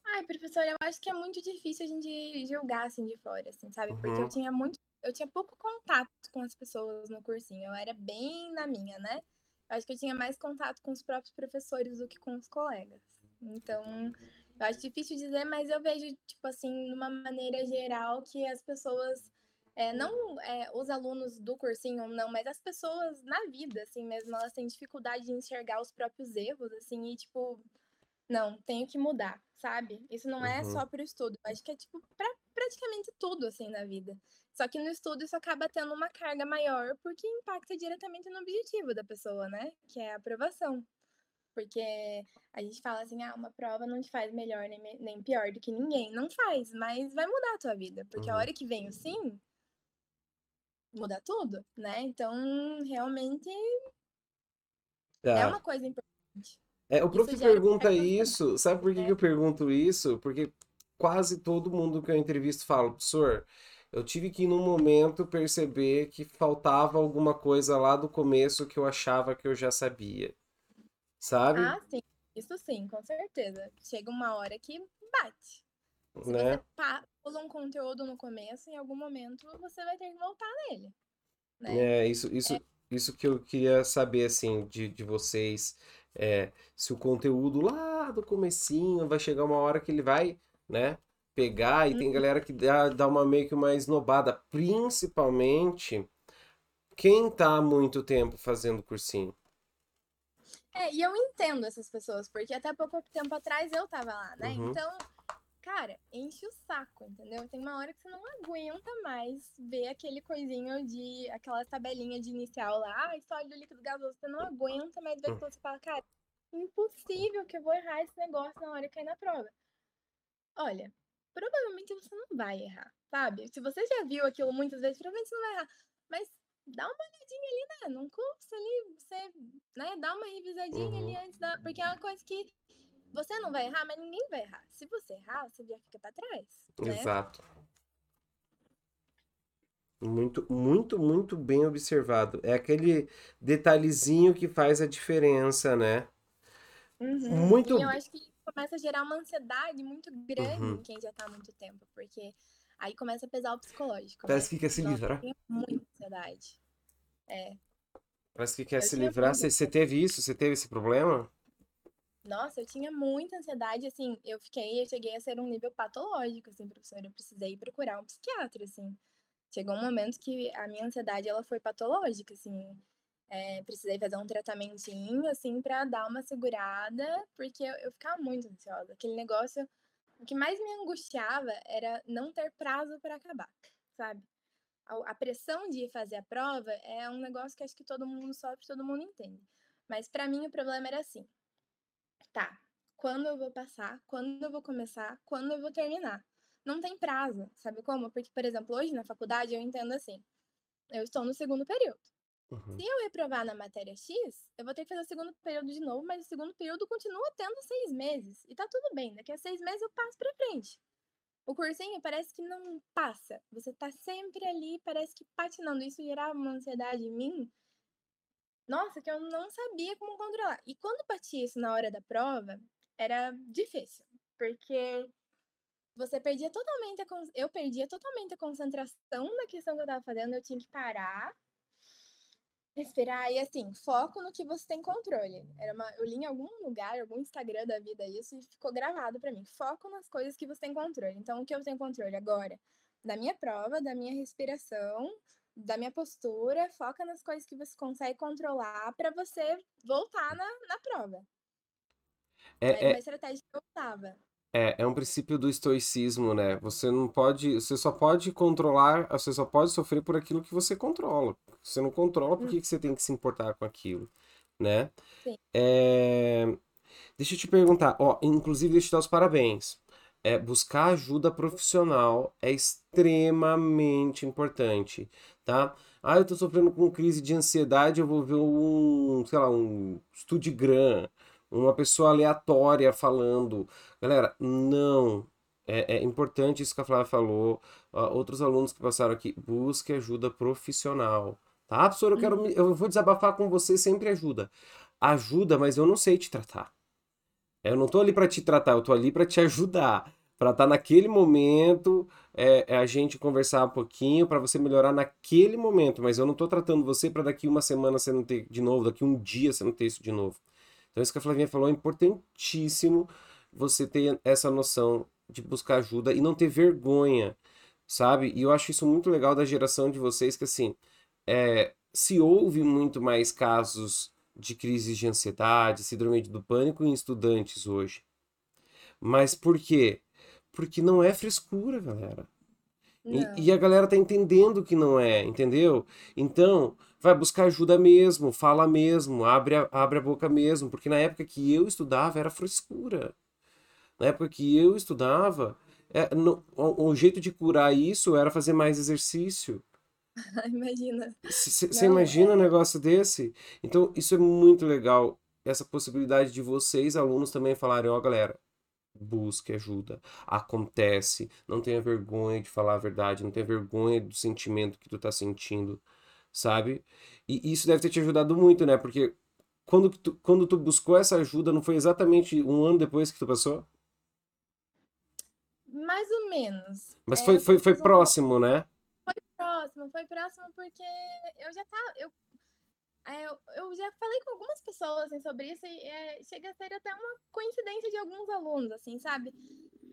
[0.04, 3.70] Ai, professora, eu acho que é muito difícil a gente julgar assim de fora, assim,
[3.72, 3.94] sabe?
[4.00, 7.66] Porque eu Uhum, tinha muito, eu tinha pouco contato com as pessoas no cursinho.
[7.68, 9.20] Eu era bem na minha, né?
[9.70, 12.48] Eu acho que eu tinha mais contato com os próprios professores do que com os
[12.48, 13.00] colegas.
[13.40, 14.12] Então,
[14.62, 18.62] eu acho difícil dizer, mas eu vejo, tipo assim, de uma maneira geral, que as
[18.62, 19.30] pessoas,
[19.74, 24.34] é, não é, os alunos do cursinho, não, mas as pessoas na vida, assim mesmo,
[24.36, 27.60] elas têm dificuldade de enxergar os próprios erros, assim, e tipo
[28.28, 30.06] não, tenho que mudar, sabe?
[30.10, 33.46] Isso não é uhum, só pro estudo, eu acho que é tipo pra praticamente tudo
[33.46, 34.16] assim na vida.
[34.52, 38.94] Só que no estudo isso acaba tendo uma carga maior porque impacta diretamente no objetivo
[38.94, 39.72] da pessoa, né?
[39.88, 40.86] Que é a aprovação.
[41.54, 45.52] Porque a gente fala assim, ah, uma prova não te faz melhor nem, nem pior
[45.52, 46.12] do que ninguém.
[46.12, 48.06] Não faz, mas vai mudar a tua vida.
[48.10, 48.40] Porque a uhum.
[48.40, 49.38] hora que vem o sim,
[50.92, 52.00] muda tudo, né?
[52.02, 52.32] Então,
[52.84, 53.48] realmente
[55.34, 55.48] é Tá.
[55.48, 56.58] uma coisa importante.
[56.88, 59.10] É, o Isso prof gera uma pergunta mental, isso, sabe por que que né?
[59.10, 60.18] eu pergunto isso?
[60.18, 60.52] Porque
[60.98, 63.46] quase todo mundo que eu entrevisto fala, professor,
[63.90, 68.86] eu tive que, num momento, perceber que faltava alguma coisa lá do começo que eu
[68.86, 70.34] achava que eu já sabia,
[71.22, 71.74] sabe?
[71.74, 72.00] Ah, sim.
[72.34, 73.70] Isso sim, com certeza.
[73.82, 74.78] Chega uma hora que
[75.12, 75.62] bate.
[76.22, 76.62] Se você Né?
[76.76, 80.94] pa- pula um conteúdo no começo, em algum momento você vai ter que voltar nele,
[81.60, 81.84] né?
[81.84, 85.76] É, isso, É, isso, isso que eu queria saber, assim, de, de vocês,
[86.14, 90.98] é, se o conteúdo lá do comecinho vai chegar uma hora que ele vai, né,
[91.34, 92.12] pegar, e tem uhum.
[92.12, 96.06] galera que dá, dá uma meio que uma esnobada, principalmente
[96.96, 99.34] quem tá há muito tempo fazendo cursinho.
[100.74, 104.48] É, e eu entendo essas pessoas, porque até pouco tempo atrás eu tava lá, né?
[104.48, 104.90] Uhum, Então,
[105.62, 107.48] cara, enche o saco, entendeu?
[107.48, 112.30] Tem uma hora que você não aguenta mais ver aquele coisinho de, aquela tabelinha de
[112.30, 115.78] inicial lá, ah, sólido, líquido, gasoso, você não aguenta mais ver uhum, aquilo, você fala,
[115.80, 116.04] cara,
[116.52, 119.48] impossível que eu vou errar esse negócio na hora que cair na prova.
[120.56, 120.92] Olha,
[121.34, 123.48] provavelmente você não vai errar, sabe?
[123.48, 125.68] Se você já viu aquilo muitas vezes, provavelmente você não vai errar.
[126.10, 126.32] Mas
[126.66, 127.94] dá uma olhadinha ali, né?
[128.00, 129.32] Num curso ali, você,
[129.76, 131.58] né, dá uma revisadinha ali uhum, antes da.
[131.60, 132.46] Porque é uma coisa que
[133.12, 134.64] você não vai errar, mas ninguém vai errar.
[134.70, 137.06] Se você errar, você já fica pra trás, né?
[137.06, 137.42] exato.
[140.02, 142.40] Muito, muito, muito bem observado.
[142.42, 143.08] É aquele
[143.40, 146.08] detalhezinho que faz a diferença, né?
[147.00, 147.60] Uhum.
[147.74, 147.90] E eu Muito.
[147.90, 150.74] acho que começa a gerar uma ansiedade muito grande Uhum.
[150.74, 152.34] em quem já tá há muito tempo, porque
[152.82, 154.50] aí começa a pesar o psicológico, Parece né?
[154.50, 155.20] que quer se eu livrar.
[155.20, 156.58] tenho muita ansiedade.
[157.28, 157.56] É,
[158.34, 159.34] Parece que quer eu se livrar.
[159.34, 160.20] Você você teve isso?
[160.20, 161.30] Você teve esse problema?
[162.24, 166.50] Nossa, eu tinha muita ansiedade, assim, eu fiquei, eu cheguei a ser um nível patológico,
[166.50, 168.96] assim, professora, eu precisei procurar um psiquiatra, assim.
[169.52, 172.78] Chegou um momento que a minha ansiedade, ela foi patológica, assim,
[173.30, 177.04] é, precisei fazer um tratamentinho, assim, pra dar uma segurada,
[177.36, 178.92] porque eu, eu ficava muito ansiosa.
[178.92, 179.68] Aquele negócio,
[180.22, 183.48] o que mais me angustiava era não ter prazo para acabar,
[183.96, 184.22] sabe?
[184.86, 188.66] A, pressão de fazer a prova é um negócio que acho que todo mundo sofre,
[188.66, 189.42] todo mundo entende.
[189.88, 191.26] Mas pra mim o problema era assim,
[192.32, 192.58] Tá.
[192.96, 194.00] Quando eu vou passar?
[194.06, 195.20] Quando eu vou começar?
[195.24, 196.24] Quando eu vou terminar?
[196.64, 198.10] Não tem prazo, sabe como?
[198.10, 200.22] Porque, por exemplo, hoje na faculdade eu entendo assim:
[200.90, 202.00] eu estou no segundo período.
[202.56, 202.78] Se Uhum.
[202.78, 206.04] eu reprovar na matéria X, eu vou ter que fazer o segundo período de novo,
[206.04, 208.44] mas o segundo período continua tendo seis meses.
[208.48, 210.78] E tá tudo bem, daqui a seis meses eu passo pra frente.
[211.46, 213.42] O cursinho parece que não passa.
[213.52, 215.82] Você tá sempre ali, parece que patinando.
[215.82, 217.50] Isso gerava uma ansiedade em mim
[218.66, 220.60] nossa, que eu não sabia como controlar.
[220.66, 222.58] E quando batia isso na hora da prova,
[222.96, 224.04] era difícil,
[224.38, 225.06] porque
[225.96, 230.34] você perdia totalmente a eu perdia totalmente a concentração na questão que eu estava fazendo,
[230.34, 231.34] eu tinha que parar,
[232.76, 235.46] respirar e, assim, foco no que você tem controle.
[235.60, 239.20] Era uma eu li em algum lugar, algum Instagram da vida isso e ficou gravado
[239.20, 241.18] pra mim, foco nas coisas que você tem controle.
[241.18, 242.58] Então o que eu tenho controle agora?
[243.04, 245.08] Da minha prova, da minha respiração,
[245.56, 250.78] da minha postura, foca nas coisas que você consegue controlar pra você voltar na na
[250.80, 251.26] prova.
[252.60, 254.18] É, Era uma é, estratégia que eu usava.
[254.54, 256.56] É, é um princípio do estoicismo, né?
[256.56, 260.76] Você não pode, você só pode controlar, você só pode sofrer por aquilo que você
[260.76, 261.34] controla.
[261.62, 264.10] Você não controla, por que, que você tem que se importar com aquilo,
[264.60, 264.90] né?
[265.24, 265.36] Sim.
[265.54, 266.46] É,
[267.16, 269.78] Deixa eu te perguntar, ó, inclusive deixa eu te dar os parabéns.
[270.24, 275.10] É, buscar ajuda profissional é extremamente importante,
[275.44, 275.74] tá?
[276.02, 280.00] Ah, eu tô sofrendo com crise de ansiedade, eu vou ver um, sei lá, um
[280.14, 281.08] Studigram,
[281.52, 283.68] uma pessoa aleatória falando.
[284.00, 285.26] Galera, não.
[285.66, 287.60] É, é importante isso que a Flávia falou.
[287.92, 291.38] Uh, outros alunos que passaram aqui, busque ajuda profissional.
[291.68, 292.42] Tá, professor, eu quero, Uhum.
[292.48, 294.50] me- eu vou desabafar com você, sempre ajuda.
[295.00, 296.72] Ajuda, mas eu não sei te tratar.
[297.62, 300.66] Eu não tô ali para te tratar, eu tô ali para te ajudar, para estar
[300.66, 306.18] naquele momento, é, é a gente conversar um pouquinho para você melhorar naquele momento, mas
[306.18, 309.04] eu não tô tratando você para daqui uma semana você não ter de novo, daqui
[309.04, 310.36] um dia você não ter isso de novo.
[310.92, 313.08] Então isso que a Flavinha falou é importantíssimo
[313.52, 317.36] você ter essa noção de buscar ajuda e não ter vergonha,
[317.86, 318.32] sabe?
[318.34, 320.74] E eu acho isso muito legal da geração de vocês que assim,
[321.26, 327.66] é, se ouve muito mais casos de crises de ansiedade, síndrome do pânico em estudantes
[327.66, 328.02] hoje.
[329.00, 330.00] Mas por quê?
[330.52, 332.26] Porque não é frescura, galera.
[333.04, 335.84] E, e a galera tá entendendo que não é, entendeu?
[336.16, 340.98] Então, vai buscar ajuda mesmo, fala mesmo, abre a, abre a boca mesmo, porque na
[340.98, 343.14] época que eu estudava era frescura.
[344.00, 345.56] Na época que eu estudava,
[345.90, 349.62] é, no- o, o jeito de curar isso era fazer mais exercício.
[350.46, 351.14] Imagina.
[351.24, 352.36] Você imagina um é.
[352.42, 353.34] negócio desse?
[353.62, 355.18] Então, isso é muito legal.
[355.44, 358.38] Essa possibilidade de vocês, alunos, também falarem: ó, galera,
[359.00, 360.00] busque ajuda.
[360.26, 361.30] Acontece.
[361.48, 363.24] Não tenha vergonha de falar a verdade.
[363.24, 365.80] Não tenha vergonha do sentimento que tu tá sentindo,
[366.32, 366.84] sabe?
[367.28, 368.76] E isso deve ter te ajudado muito, né?
[368.76, 369.14] Porque
[369.66, 373.26] quando tu, quando tu buscou essa ajuda, não foi exatamente um ano depois que tu
[373.26, 373.66] passou?
[375.66, 376.96] Mais ou menos.
[377.06, 378.64] Mas É, foi, foi, foi um próximo, né?
[379.62, 380.82] próximo, foi próximo porque
[381.38, 381.92] eu já tava.
[381.96, 382.12] Eu,
[383.06, 386.54] é, eu, eu já falei com algumas pessoas assim, sobre isso e é, chega a
[386.54, 389.34] ser até uma coincidência de alguns alunos, assim, sabe?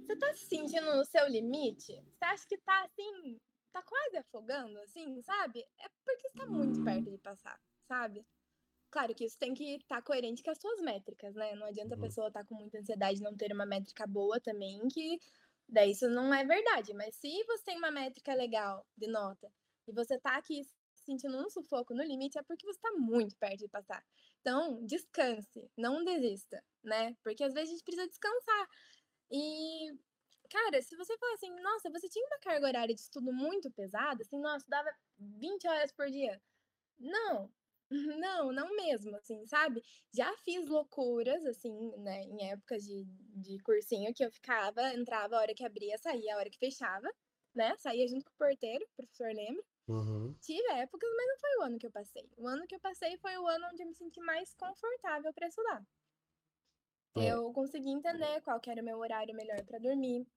[0.05, 1.93] Você tá se sentindo no seu limite?
[1.93, 3.39] Você acha que tá assim,
[3.71, 5.61] tá quase afogando, assim, sabe?
[5.79, 8.25] É porque você tá muito perto de passar, sabe?
[8.91, 11.55] Claro que isso tem que estar coerente com as suas métricas, né?
[11.55, 12.03] Não adianta a Uhum.
[12.05, 15.19] pessoa estar com muita ansiedade e não ter uma métrica boa também, que
[15.67, 16.93] daí isso não é verdade.
[16.93, 19.51] Mas se você tem uma métrica legal de nota
[19.87, 23.35] e você tá aqui se sentindo um sufoco no limite, é porque você tá muito
[23.37, 24.03] perto de passar.
[24.41, 27.15] Então, descanse, não desista, né?
[27.23, 28.67] Porque às vezes a gente precisa descansar.
[29.31, 29.93] E,
[30.49, 34.21] cara, se você falar assim, nossa, você tinha uma carga horária de estudo muito pesada,
[34.21, 36.41] assim, nossa, dava 20 horas por dia.
[36.97, 37.51] Não,
[38.19, 39.83] não, não mesmo, assim, sabe?
[40.13, 45.39] Já fiz loucuras, assim, né, em épocas de, de cursinho que eu ficava, entrava a
[45.41, 47.07] hora que abria, saía a hora que fechava,
[47.55, 47.75] né?
[47.77, 49.63] Saía junto com o porteiro, o professor lembra.
[49.87, 50.35] Uhum.
[50.39, 52.29] Tive épocas, mas não foi o ano que eu passei.
[52.37, 55.47] O ano que eu passei foi o ano onde eu me senti mais confortável para
[55.47, 55.83] estudar.
[57.17, 57.33] É.
[57.33, 60.27] Eu consegui entender qual que era o meu horário melhor para dormir,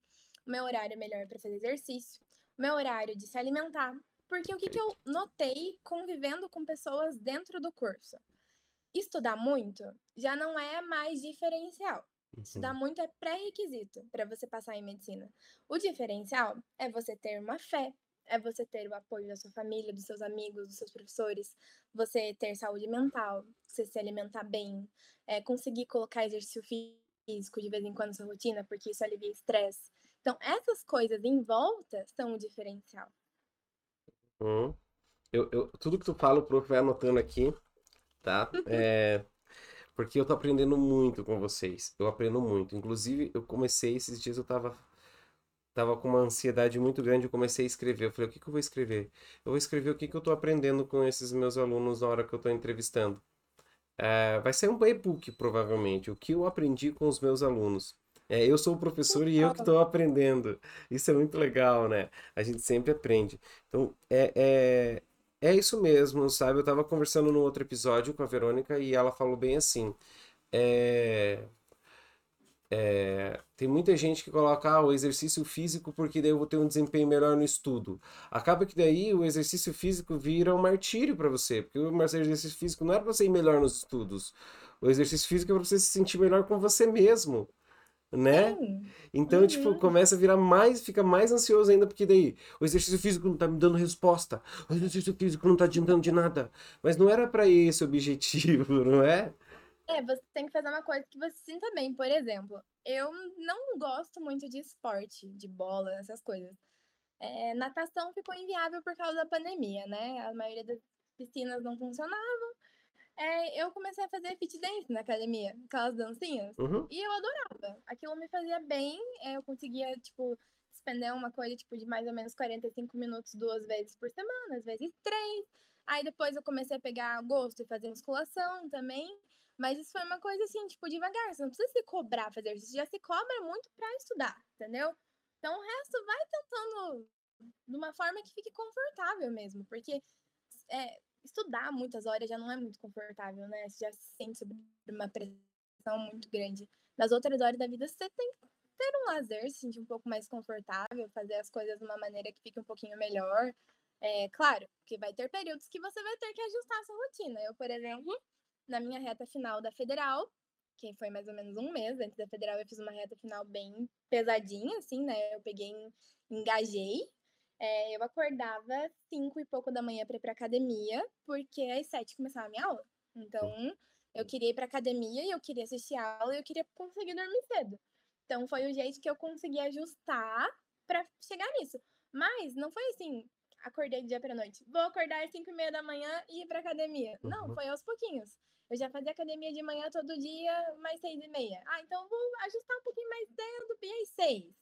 [0.45, 2.23] o meu horário melhor para fazer exercício,
[2.57, 3.93] o meu horário de se alimentar.
[4.29, 8.17] Porque o que, que eu notei convivendo com pessoas dentro do curso?
[8.93, 9.83] Estudar muito
[10.15, 12.07] já não é mais diferencial.
[12.43, 12.79] Estudar Uhum.
[12.79, 15.31] muito é pré-requisito para você passar em medicina.
[15.67, 17.93] O diferencial é você ter uma fé,
[18.27, 21.55] é você ter o apoio da sua família, dos seus amigos, dos seus professores,
[21.93, 24.87] você ter saúde mental, você se alimentar bem,
[25.27, 29.31] é, conseguir colocar exercício físico de vez em quando na sua rotina, porque isso alivia
[29.31, 29.91] estresse.
[30.23, 33.07] Então, essas coisas em volta são o diferencial.
[34.39, 34.73] Uhum.
[35.33, 37.53] Eu, eu- tudo que tu fala, o prof vai anotando aqui,
[38.23, 38.55] tá?
[38.65, 39.25] É,
[39.95, 41.95] porque eu tô aprendendo muito com vocês.
[41.99, 42.75] Eu aprendo muito.
[42.75, 44.77] Inclusive, eu comecei esses dias, eu tava,
[45.73, 48.05] tava com uma ansiedade muito grande, eu comecei a escrever.
[48.07, 49.11] Eu falei, o que que eu vou escrever?
[49.45, 52.23] Eu vou escrever o que que eu tô aprendendo com esses meus alunos na hora
[52.25, 53.21] que eu tô entrevistando.
[53.97, 57.95] É, vai ser um e-book, provavelmente, o que eu aprendi com os meus alunos.
[58.33, 60.59] É, eu sou o professor e eu que estou aprendendo.
[60.89, 62.09] Isso é muito legal, né?
[62.35, 63.39] A gente sempre aprende.
[63.69, 66.57] Então, é, é, é isso mesmo, sabe?
[66.57, 69.93] Eu estava conversando no outro episódio com a Verônica e ela falou bem assim.
[70.51, 71.43] É,
[72.71, 76.57] é, tem muita gente que coloca ah, o exercício físico porque daí eu vou ter
[76.57, 78.01] um desempenho melhor no estudo.
[78.31, 82.83] Acaba que daí o exercício físico vira um martírio para você, porque o exercício físico
[82.83, 84.33] não era para você ir melhor nos estudos.
[84.81, 87.47] O exercício físico é para você se sentir melhor com você mesmo,
[88.13, 88.59] né?
[88.59, 88.93] Sim.
[89.13, 89.79] Então, tipo, Uhum.
[89.79, 93.47] começa a virar mais, fica mais ansioso ainda, porque daí o exercício físico não tá
[93.47, 96.51] me dando resposta, o exercício físico não tá adiantando de nada.
[96.81, 99.33] Mas não era para esse o objetivo, não é?
[99.87, 101.93] É, você tem que fazer uma coisa que você sinta bem.
[101.93, 106.55] Por exemplo, eu não gosto muito de esporte, de bola, essas coisas.
[107.21, 110.19] É, natação ficou inviável por causa da pandemia, né?
[110.27, 110.79] A maioria das
[111.17, 112.53] piscinas não funcionavam.
[113.17, 116.87] É, eu comecei a fazer fit dance na academia, aquelas dancinhas, Uhum.
[116.89, 117.81] e eu adorava.
[117.85, 120.37] Aquilo me fazia bem, é, eu conseguia, tipo,
[120.71, 124.65] despender uma coisa, tipo, de mais ou menos 45 minutos duas vezes por semana, às
[124.65, 125.45] vezes três.
[125.85, 129.07] Aí depois eu comecei a pegar gosto e fazer musculação também.
[129.59, 131.33] Mas isso foi uma coisa assim, tipo, devagar.
[131.35, 134.91] Você não precisa se cobrar fazer exercício, já se cobra muito pra estudar, entendeu?
[135.37, 137.07] Então o resto vai tentando
[137.67, 140.01] de uma forma que fique confortável mesmo, porque
[140.71, 143.67] é, estudar muitas horas já não é muito confortável, né?
[143.69, 144.53] Você já se sente sob
[144.89, 146.67] uma pressão muito grande.
[146.97, 150.07] Nas outras horas da vida, você tem que ter um lazer, se sentir um pouco
[150.09, 153.53] mais confortável, fazer as coisas de uma maneira que fique um pouquinho melhor.
[154.01, 157.39] É, claro, que vai ter períodos que você vai ter que ajustar a sua rotina.
[157.43, 158.21] Eu, por exemplo,
[158.67, 160.29] na minha reta final da federal,
[160.77, 163.45] que foi mais ou menos um mês antes da federal, eu fiz uma reta final
[163.45, 165.33] bem pesadinha, assim, né?
[165.33, 165.73] Eu peguei,
[166.29, 167.09] engajei.
[167.63, 172.13] É, eu acordava cinco e pouco da manhã para ir para academia, porque às sete
[172.17, 172.85] começava a minha aula.
[173.15, 173.49] Então,
[174.13, 177.15] eu queria ir para academia e eu queria assistir a aula e eu queria conseguir
[177.15, 177.79] dormir cedo.
[178.25, 180.49] Então, foi o jeito que eu consegui ajustar
[180.85, 181.81] para chegar nisso.
[182.11, 183.29] Mas não foi assim,
[183.63, 184.61] acordei do dia para noite.
[184.67, 187.17] Vou acordar às 5 e meia da manhã e ir para academia.
[187.23, 187.29] Uhum.
[187.29, 188.37] Não, foi aos pouquinhos.
[188.69, 191.63] Eu já fazia academia de manhã todo dia, mais seis e meia.
[191.67, 194.55] Ah, então vou ajustar um pouquinho mais cedo e às seis.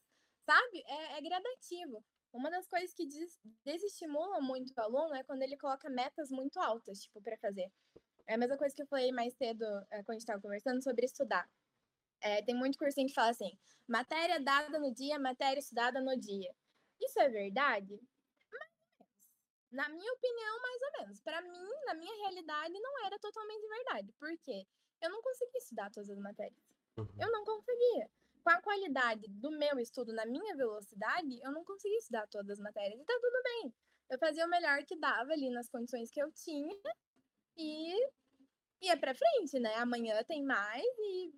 [0.45, 0.83] Sabe?
[0.85, 2.03] É, é, gradativo.
[2.33, 6.59] Uma das coisas que des desestimula muito o aluno é quando ele coloca metas muito
[6.59, 7.69] altas, tipo, para fazer.
[8.27, 10.81] É a mesma coisa que eu falei mais cedo, é, quando a gente estava conversando
[10.81, 11.49] sobre estudar.
[12.21, 16.53] É, tem muito cursinho que fala assim: matéria dada no dia, matéria estudada no dia.
[17.01, 17.99] Isso é verdade?
[19.71, 21.21] Na minha opinião, mais ou menos.
[21.21, 24.11] Para mim, na minha realidade, não era totalmente verdade.
[24.19, 24.67] Por quê?
[25.01, 26.61] Eu não conseguia estudar todas as matérias.
[26.97, 27.07] Uhum.
[27.19, 28.09] Eu não conseguia.
[28.43, 32.59] Com a qualidade do meu estudo na minha velocidade, eu não conseguia estudar todas as
[32.59, 32.99] matérias.
[32.99, 33.73] E tá tudo bem.
[34.09, 36.75] Eu fazia o melhor que dava ali nas condições que eu tinha
[37.55, 37.95] e
[38.81, 39.75] ia para frente, né?
[39.75, 41.31] Amanhã tem mais e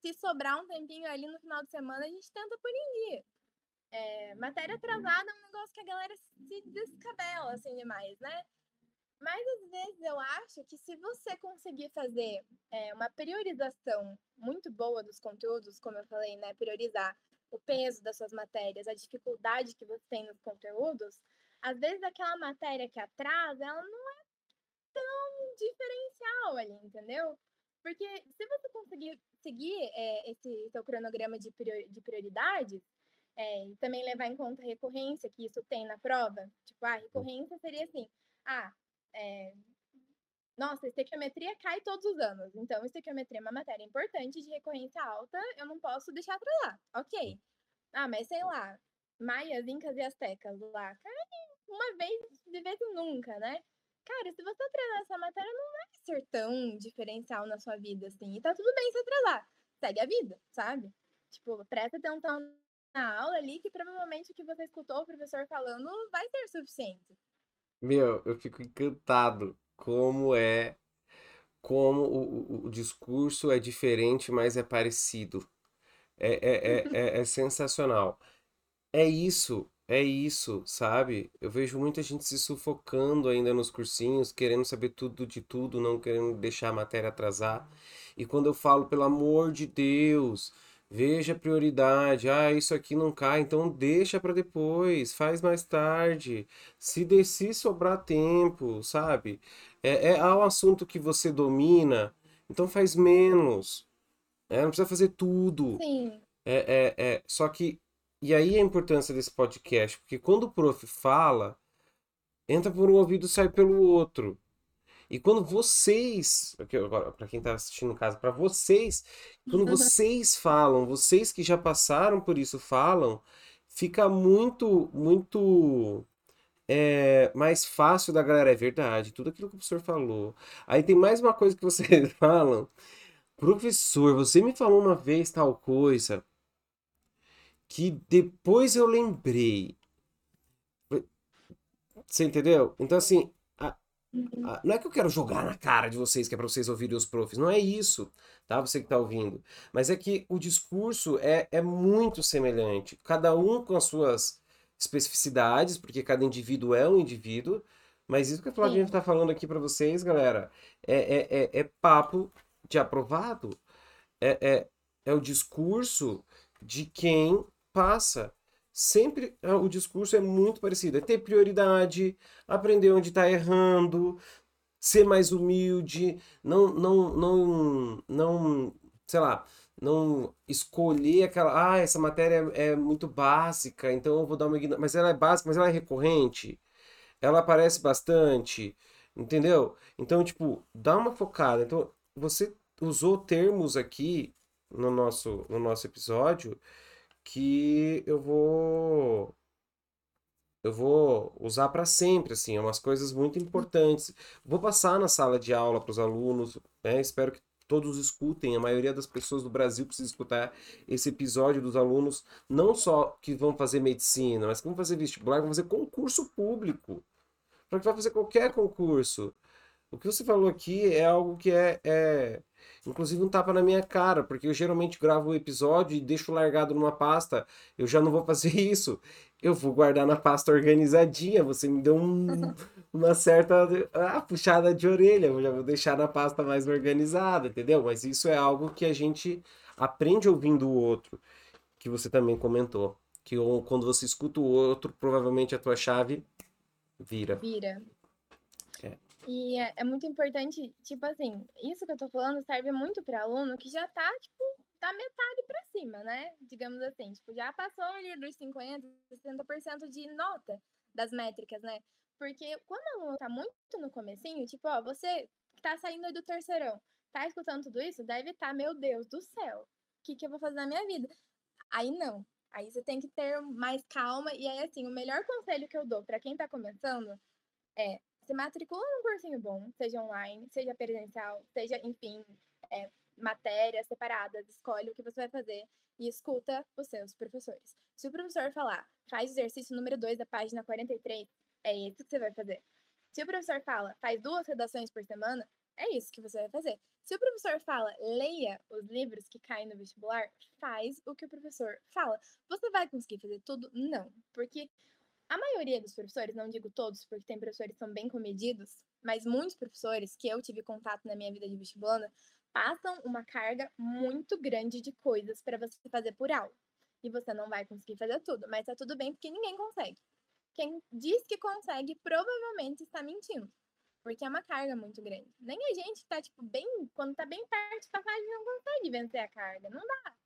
[0.00, 3.24] se sobrar um tempinho ali no final de semana, a gente tenta por em dia.
[3.92, 8.42] É, matéria atrasada é um negócio que a galera se descabela, assim, demais, né?
[9.20, 15.02] Mas às vezes eu acho que se você conseguir fazer é, uma priorização muito boa
[15.02, 16.54] dos conteúdos, como eu falei, né?
[16.54, 17.14] Priorizar
[17.50, 21.20] o peso das suas matérias, a dificuldade que você tem nos conteúdos,
[21.60, 24.24] às vezes aquela matéria que atrasa, ela não é
[24.94, 27.38] tão diferencial ali, entendeu?
[27.82, 28.06] Porque
[28.36, 31.50] se você conseguir seguir é, esse seu cronograma de,
[32.02, 32.80] prioridades,
[33.36, 36.50] é, e também levar em conta a recorrência que isso tem na prova.
[36.66, 38.06] Tipo, a recorrência seria assim:
[38.46, 38.72] ah,
[39.14, 39.52] é,
[40.60, 42.54] nossa, estequiometria cai todos os anos.
[42.54, 46.78] Então, estequiometria é uma matéria importante de recorrência alta, eu não posso deixar atrasar.
[46.96, 47.40] Ok.
[47.94, 48.78] Ah, mas sei lá,
[49.18, 51.12] maias, incas e astecas lá, cai
[51.68, 53.62] uma vez de vez em nunca, né?
[54.04, 58.36] Cara, se você atrasar essa matéria, não vai ser tão diferencial na sua vida, assim.
[58.36, 59.48] E tá tudo bem se atrasar.
[59.80, 60.92] Segue a vida, sabe?
[61.30, 62.38] Tipo, presta atenção
[62.94, 67.16] na aula ali que provavelmente o que você escutou o professor falando vai ser suficiente.
[67.80, 70.76] Meu, eu fico encantado como é,
[71.62, 75.46] como o, o, o discurso é diferente, mas é parecido.
[76.18, 78.18] É, é, é, é, é sensacional.
[78.92, 81.32] É isso, é isso, sabe?
[81.40, 86.00] Eu vejo muita gente se sufocando ainda nos cursinhos, querendo saber tudo de tudo, não
[86.00, 87.68] querendo deixar a matéria atrasar.
[88.16, 90.52] E quando eu falo, pelo amor de Deus,
[90.90, 92.28] Veja a prioridade.
[92.28, 96.48] Ah, isso aqui não cai, então deixa para depois, faz mais tarde.
[96.78, 99.40] Se descer sobrar tempo, sabe?
[99.82, 102.14] É, é um assunto que você domina,
[102.50, 103.86] então faz menos.
[104.48, 105.78] É, não precisa fazer tudo.
[105.80, 106.20] Sim.
[106.44, 107.22] É, é, é.
[107.26, 107.80] Só que.
[108.22, 111.56] E aí a importância desse podcast, porque quando o prof fala,
[112.46, 114.36] entra por um ouvido e sai pelo outro.
[115.10, 116.56] E quando vocês,
[117.16, 119.04] para quem está assistindo em casa, para vocês,
[119.50, 123.20] quando vocês falam, vocês que já passaram por isso falam,
[123.66, 126.06] fica muito, muito
[126.68, 128.52] é, mais fácil da galera.
[128.52, 130.34] É verdade, tudo aquilo que o professor falou.
[130.66, 132.68] Aí tem mais uma coisa que vocês falam.
[133.36, 136.24] Professor, você me falou uma vez tal coisa
[137.68, 139.76] que depois eu lembrei.
[142.06, 142.74] Você entendeu?
[142.78, 143.32] Então, assim,
[144.12, 146.96] não é que eu quero jogar na cara de vocês, que é para vocês ouvirem
[146.96, 148.10] os profs, não é isso,
[148.48, 148.60] tá?
[148.60, 149.42] Você que está ouvindo.
[149.72, 154.40] Mas é que o discurso é, é muito semelhante, cada um com as suas
[154.78, 157.62] especificidades, porque cada indivíduo é um indivíduo,
[158.08, 160.50] mas isso que a Flavinha está falando aqui para vocês, galera,
[160.84, 162.32] é, é, é, é, papo
[162.68, 163.50] de aprovado.
[164.20, 164.68] É, é,
[165.04, 166.24] é o discurso
[166.60, 168.32] de quem passa.
[168.82, 170.96] Sempre ah, o discurso é muito parecido.
[170.96, 172.16] É ter prioridade,
[172.48, 174.18] aprender onde está errando,
[174.80, 178.74] ser mais humilde, não, não, não, não,
[179.06, 179.46] sei lá,
[179.80, 184.58] não escolher aquela, ah, essa matéria é, é muito básica, então eu vou dar uma
[184.78, 186.58] mas ela é básica, mas ela é recorrente,
[187.20, 188.74] ela aparece bastante,
[189.16, 189.76] entendeu?
[189.98, 191.64] Então, tipo, dá uma focada.
[191.64, 194.34] Então, você usou termos aqui
[194.70, 196.58] no nosso, no nosso episódio
[197.32, 199.34] que eu vou
[200.62, 204.14] eu vou usar para sempre, assim, é umas coisas muito importantes.
[204.44, 207.00] Vou passar na sala de aula para os alunos, né?
[207.00, 210.52] Espero que todos escutem, a maioria das pessoas do Brasil precisa escutar
[210.88, 215.40] esse episódio dos alunos, não só que vão fazer medicina, mas que vão fazer vestibular,
[215.40, 217.02] vão fazer concurso público.
[217.70, 219.34] Para que vai fazer qualquer concurso.
[219.90, 222.42] O que você falou aqui é algo que é, é
[222.86, 226.74] Inclusive um tapa na minha cara, porque eu geralmente gravo o episódio e deixo largado
[226.74, 227.46] numa pasta.
[227.76, 229.00] Eu já não vou fazer isso.
[229.42, 231.42] Eu vou guardar na pasta organizadinha.
[231.44, 232.26] Você me deu um,
[232.92, 235.26] uma certa ah, puxada de orelha.
[235.26, 237.82] Eu já vou deixar na pasta mais organizada, entendeu?
[237.82, 239.42] Mas isso é algo que a gente
[239.76, 241.18] aprende ouvindo o outro,
[241.78, 242.96] que você também comentou.
[243.24, 243.36] Que
[243.66, 246.24] quando você escuta o outro, provavelmente a tua chave
[246.98, 247.36] vira.
[247.36, 247.82] Vira.
[249.32, 253.22] E é, é muito importante, tipo assim, isso que eu tô falando serve muito para
[253.22, 254.44] aluno que já tá, tipo,
[254.80, 256.34] da metade para cima, né?
[256.40, 260.60] Digamos assim, tipo, já passou ali dos 50, 60% de nota
[260.92, 261.78] das métricas, né?
[262.18, 266.24] Porque quando o aluno tá muito no comecinho, tipo, ó, você que tá saindo do
[266.24, 269.66] terceirão, tá escutando tudo isso, deve estar, tá, meu Deus do céu, o
[270.02, 271.08] que que eu vou fazer na minha vida?
[271.70, 272.26] Aí não.
[272.52, 275.86] Aí você tem que ter mais calma e aí assim, o melhor conselho que eu
[275.86, 277.16] dou para quem tá começando
[277.78, 278.00] é
[278.30, 282.24] se matricula num cursinho bom, seja online, seja presencial, seja, enfim,
[282.72, 285.64] é, matérias separadas, escolhe o que você vai fazer
[285.98, 287.76] e escuta os seus professores.
[287.96, 291.28] Se o professor falar, faz o exercício número 2 da página 43,
[291.64, 292.62] é isso que você vai fazer.
[293.12, 295.44] Se o professor fala, faz duas redações por semana,
[295.76, 296.78] é isso que você vai fazer.
[297.02, 301.28] Se o professor fala, leia os livros que caem no vestibular, faz o que o
[301.28, 302.16] professor fala.
[302.48, 303.68] Você vai conseguir fazer tudo?
[303.74, 304.70] Não, porque
[305.30, 308.68] a maioria dos professores, não digo todos, porque tem professores que são bem comedidos,
[309.00, 312.12] mas muitos professores que eu tive contato na minha vida de vestibulanda
[312.52, 316.52] passam uma carga muito grande de coisas para você fazer por aula.
[317.04, 319.96] E você não vai conseguir fazer tudo, mas tá tudo bem porque ninguém consegue.
[320.52, 323.48] Quem diz que consegue provavelmente está mentindo,
[324.02, 325.30] porque é uma carga muito grande.
[325.38, 329.20] Nem a gente tá tipo bem, quando tá bem perto de gente não consegue vencer
[329.20, 330.16] a carga, não dá.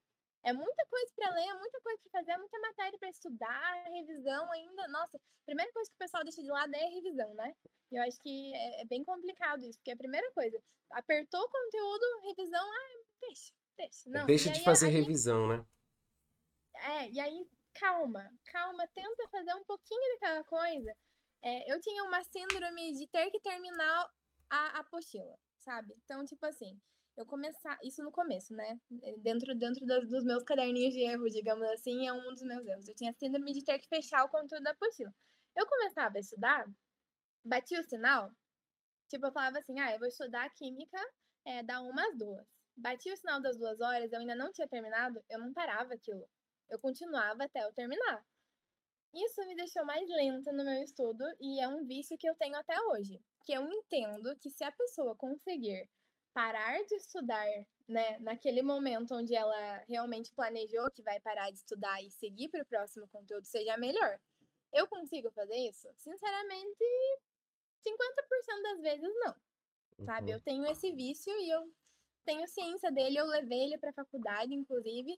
[0.45, 3.85] É muita coisa para ler, é muita coisa para fazer, é muita matéria para estudar,
[3.85, 4.89] revisão ainda.
[4.89, 7.57] Nossa, a primeira coisa que o pessoal deixa de lado é a revisão, né?
[7.91, 12.21] Eu acho que é, é bem complicado isso, porque a primeira coisa, apertou o conteúdo,
[12.25, 14.11] revisão, ah, deixa, deixa.
[14.11, 15.65] Não, deixa de fazer revisão, né?
[16.75, 20.95] É, e aí, calma, calma, tenta fazer um pouquinho daquela coisa.
[21.43, 24.11] É, eu tinha uma síndrome de ter que terminar
[24.51, 25.95] a apostila, sabe?
[26.05, 26.79] Então, tipo assim,
[27.17, 28.79] eu começar, isso no começo, né?
[29.19, 32.89] Dentro, dentro dos, dos meus caderninhos de erro, digamos assim, é um dos meus erros.
[32.89, 35.15] Eu tinha síndrome de ter que fechar o conteúdo da apostila.
[35.57, 36.67] Eu começava a estudar,
[37.45, 38.33] batia o sinal,
[39.09, 40.99] tipo, eu falava assim, ah, eu vou estudar química
[41.45, 42.47] é, da umas duas.
[42.77, 46.29] Batia o sinal das duas horas, eu ainda não tinha terminado, eu não parava aquilo.
[46.69, 48.25] Eu continuava até eu terminar.
[49.15, 52.57] Isso me deixou mais lenta no meu estudo e é um vício que eu tenho
[52.57, 53.23] até hoje.
[53.45, 55.89] Que eu entendo que se a pessoa conseguir
[56.35, 57.47] parar de estudar,
[57.89, 62.63] né, naquele momento onde ela realmente planejou que vai parar de estudar e seguir para
[62.63, 64.21] o próximo conteúdo, seja melhor.
[64.73, 65.89] Eu consigo fazer isso?
[65.97, 66.85] Sinceramente,
[67.87, 69.37] 50% das vezes não.
[70.05, 70.33] Sabe?
[70.33, 70.43] Eu uhum.
[70.43, 71.73] tenho esse vício e eu
[72.25, 75.17] tenho ciência dele, eu levei ele para a faculdade, inclusive,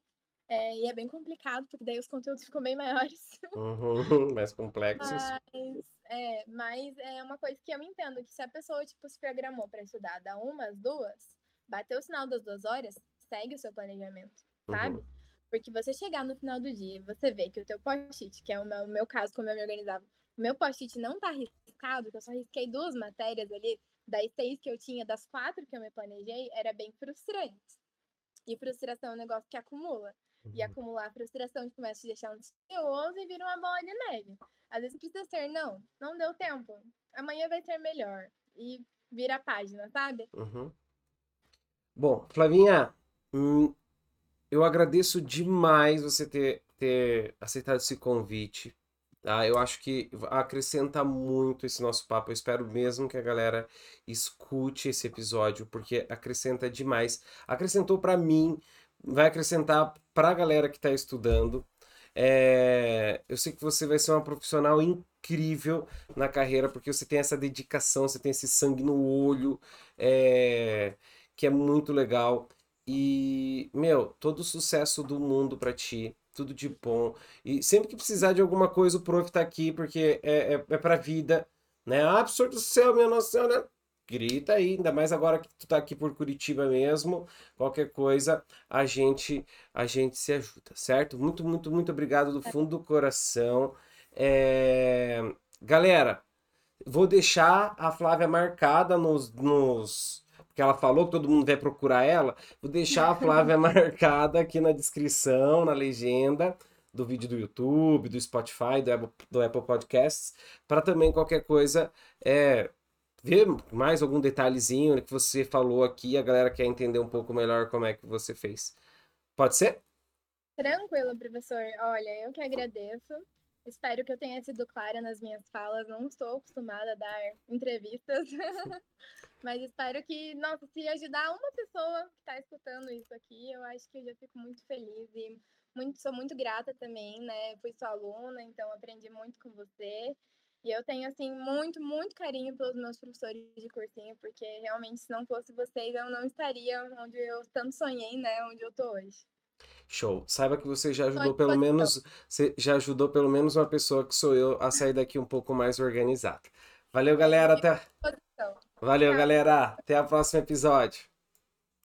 [0.48, 3.30] é, e é bem complicado, porque daí os conteúdos ficam bem maiores.
[3.56, 5.10] Uhum, mais complexos.
[5.10, 9.18] Mas é, mas é uma coisa que eu entendo, que se a pessoa, tipo, se
[9.18, 11.36] programou para estudar da umas, duas,
[11.66, 12.94] bateu o sinal das duas horas,
[13.28, 14.96] segue o seu planejamento, sabe?
[14.96, 15.04] Uhum.
[15.50, 18.52] Porque você chegar no final do dia e você vê que o teu post-it, que
[18.52, 20.04] é o meu, o meu caso, como eu me organizava,
[20.36, 24.60] o meu post-it não tá riscado, que eu só risquei duas matérias ali, das seis
[24.60, 27.80] que eu tinha, das quatro que eu me planejei, era bem frustrante.
[28.46, 30.14] E frustração é um negócio que acumula.
[30.46, 30.52] Uhum.
[30.54, 34.38] E acumular frustração começa a te deixar ansioso e vira uma bola de neve.
[34.70, 36.82] Às vezes precisa ser, não, não deu tempo.
[37.14, 38.28] Amanhã vai ser melhor.
[38.56, 40.28] E vira a página, sabe?
[40.32, 40.70] Uhum.
[41.94, 42.94] Bom, Flavinha,
[43.32, 43.74] hum,
[44.50, 48.74] eu agradeço demais você ter, ter aceitado esse convite.
[49.22, 49.46] Tá?
[49.46, 52.30] Eu acho que acrescenta muito esse nosso papo.
[52.30, 53.68] Eu espero mesmo que a galera
[54.06, 57.22] escute esse episódio, porque acrescenta demais.
[57.46, 58.60] Acrescentou para mim
[59.06, 61.64] vai acrescentar para a galera que está estudando.
[62.14, 65.86] É, eu sei que você vai ser uma profissional incrível
[66.16, 69.60] na carreira, porque você tem essa dedicação, você tem esse sangue no olho,
[69.98, 70.96] é,
[71.36, 72.48] que é muito legal.
[72.86, 77.14] E, meu, todo o sucesso do mundo para ti, tudo de bom.
[77.44, 80.78] E sempre que precisar de alguma coisa, o prof tá aqui, porque é, é, é
[80.78, 81.46] pra vida,
[81.84, 82.02] né?
[82.02, 83.68] Ah, absurdo do céu, minha nossa senhora
[84.06, 87.26] grita aí, ainda mais agora que tu tá aqui por Curitiba mesmo,
[87.56, 89.44] qualquer coisa, a gente
[89.74, 91.18] a gente se ajuda, certo?
[91.18, 93.74] Muito, muito, muito obrigado do fundo do coração.
[94.14, 95.20] É...
[95.60, 96.22] Galera,
[96.86, 100.24] vou deixar a Flávia marcada nos, nos...
[100.48, 102.34] Porque ela falou que todo mundo vai procurar ela.
[102.62, 106.56] Vou deixar a Flávia marcada aqui na descrição, na legenda
[106.96, 110.34] do vídeo do YouTube, do Spotify, do Apple, do Apple Podcasts,
[110.66, 111.92] para também qualquer coisa
[112.24, 112.70] é,
[113.26, 117.68] ver mais algum detalhezinho que você falou aqui, a galera quer entender um pouco melhor
[117.68, 118.76] como é que você fez.
[119.34, 119.82] Pode ser?
[120.56, 121.64] Tranquilo, professor.
[121.80, 123.14] Olha, eu que agradeço.
[123.66, 125.88] Espero que eu tenha sido clara nas minhas falas.
[125.88, 128.28] Não estou acostumada a dar entrevistas,
[129.42, 133.90] mas espero que, nossa, se ajudar uma pessoa que está escutando isso aqui, eu acho
[133.90, 135.36] que eu já fico muito feliz e
[135.74, 137.56] muito, sou muito grata também, né?
[137.60, 140.16] Fui sua aluna, então aprendi muito com você.
[140.66, 145.08] E eu tenho, assim, muito, muito carinho pelos meus professores de cursinho, porque realmente, se
[145.08, 148.44] não fosse vocês, eu não estaria onde eu tanto sonhei, né?
[148.50, 149.16] Onde eu tô hoje.
[149.86, 150.24] Show.
[150.26, 154.12] Saiba que você já ajudou pelo menos, você já ajudou pelo menos uma pessoa que
[154.12, 156.42] sou eu a sair daqui um pouco mais organizada.
[156.92, 157.54] Valeu, galera.
[157.54, 157.80] Até...
[158.80, 159.76] Valeu, galera.
[159.78, 161.08] Até o próximo episódio.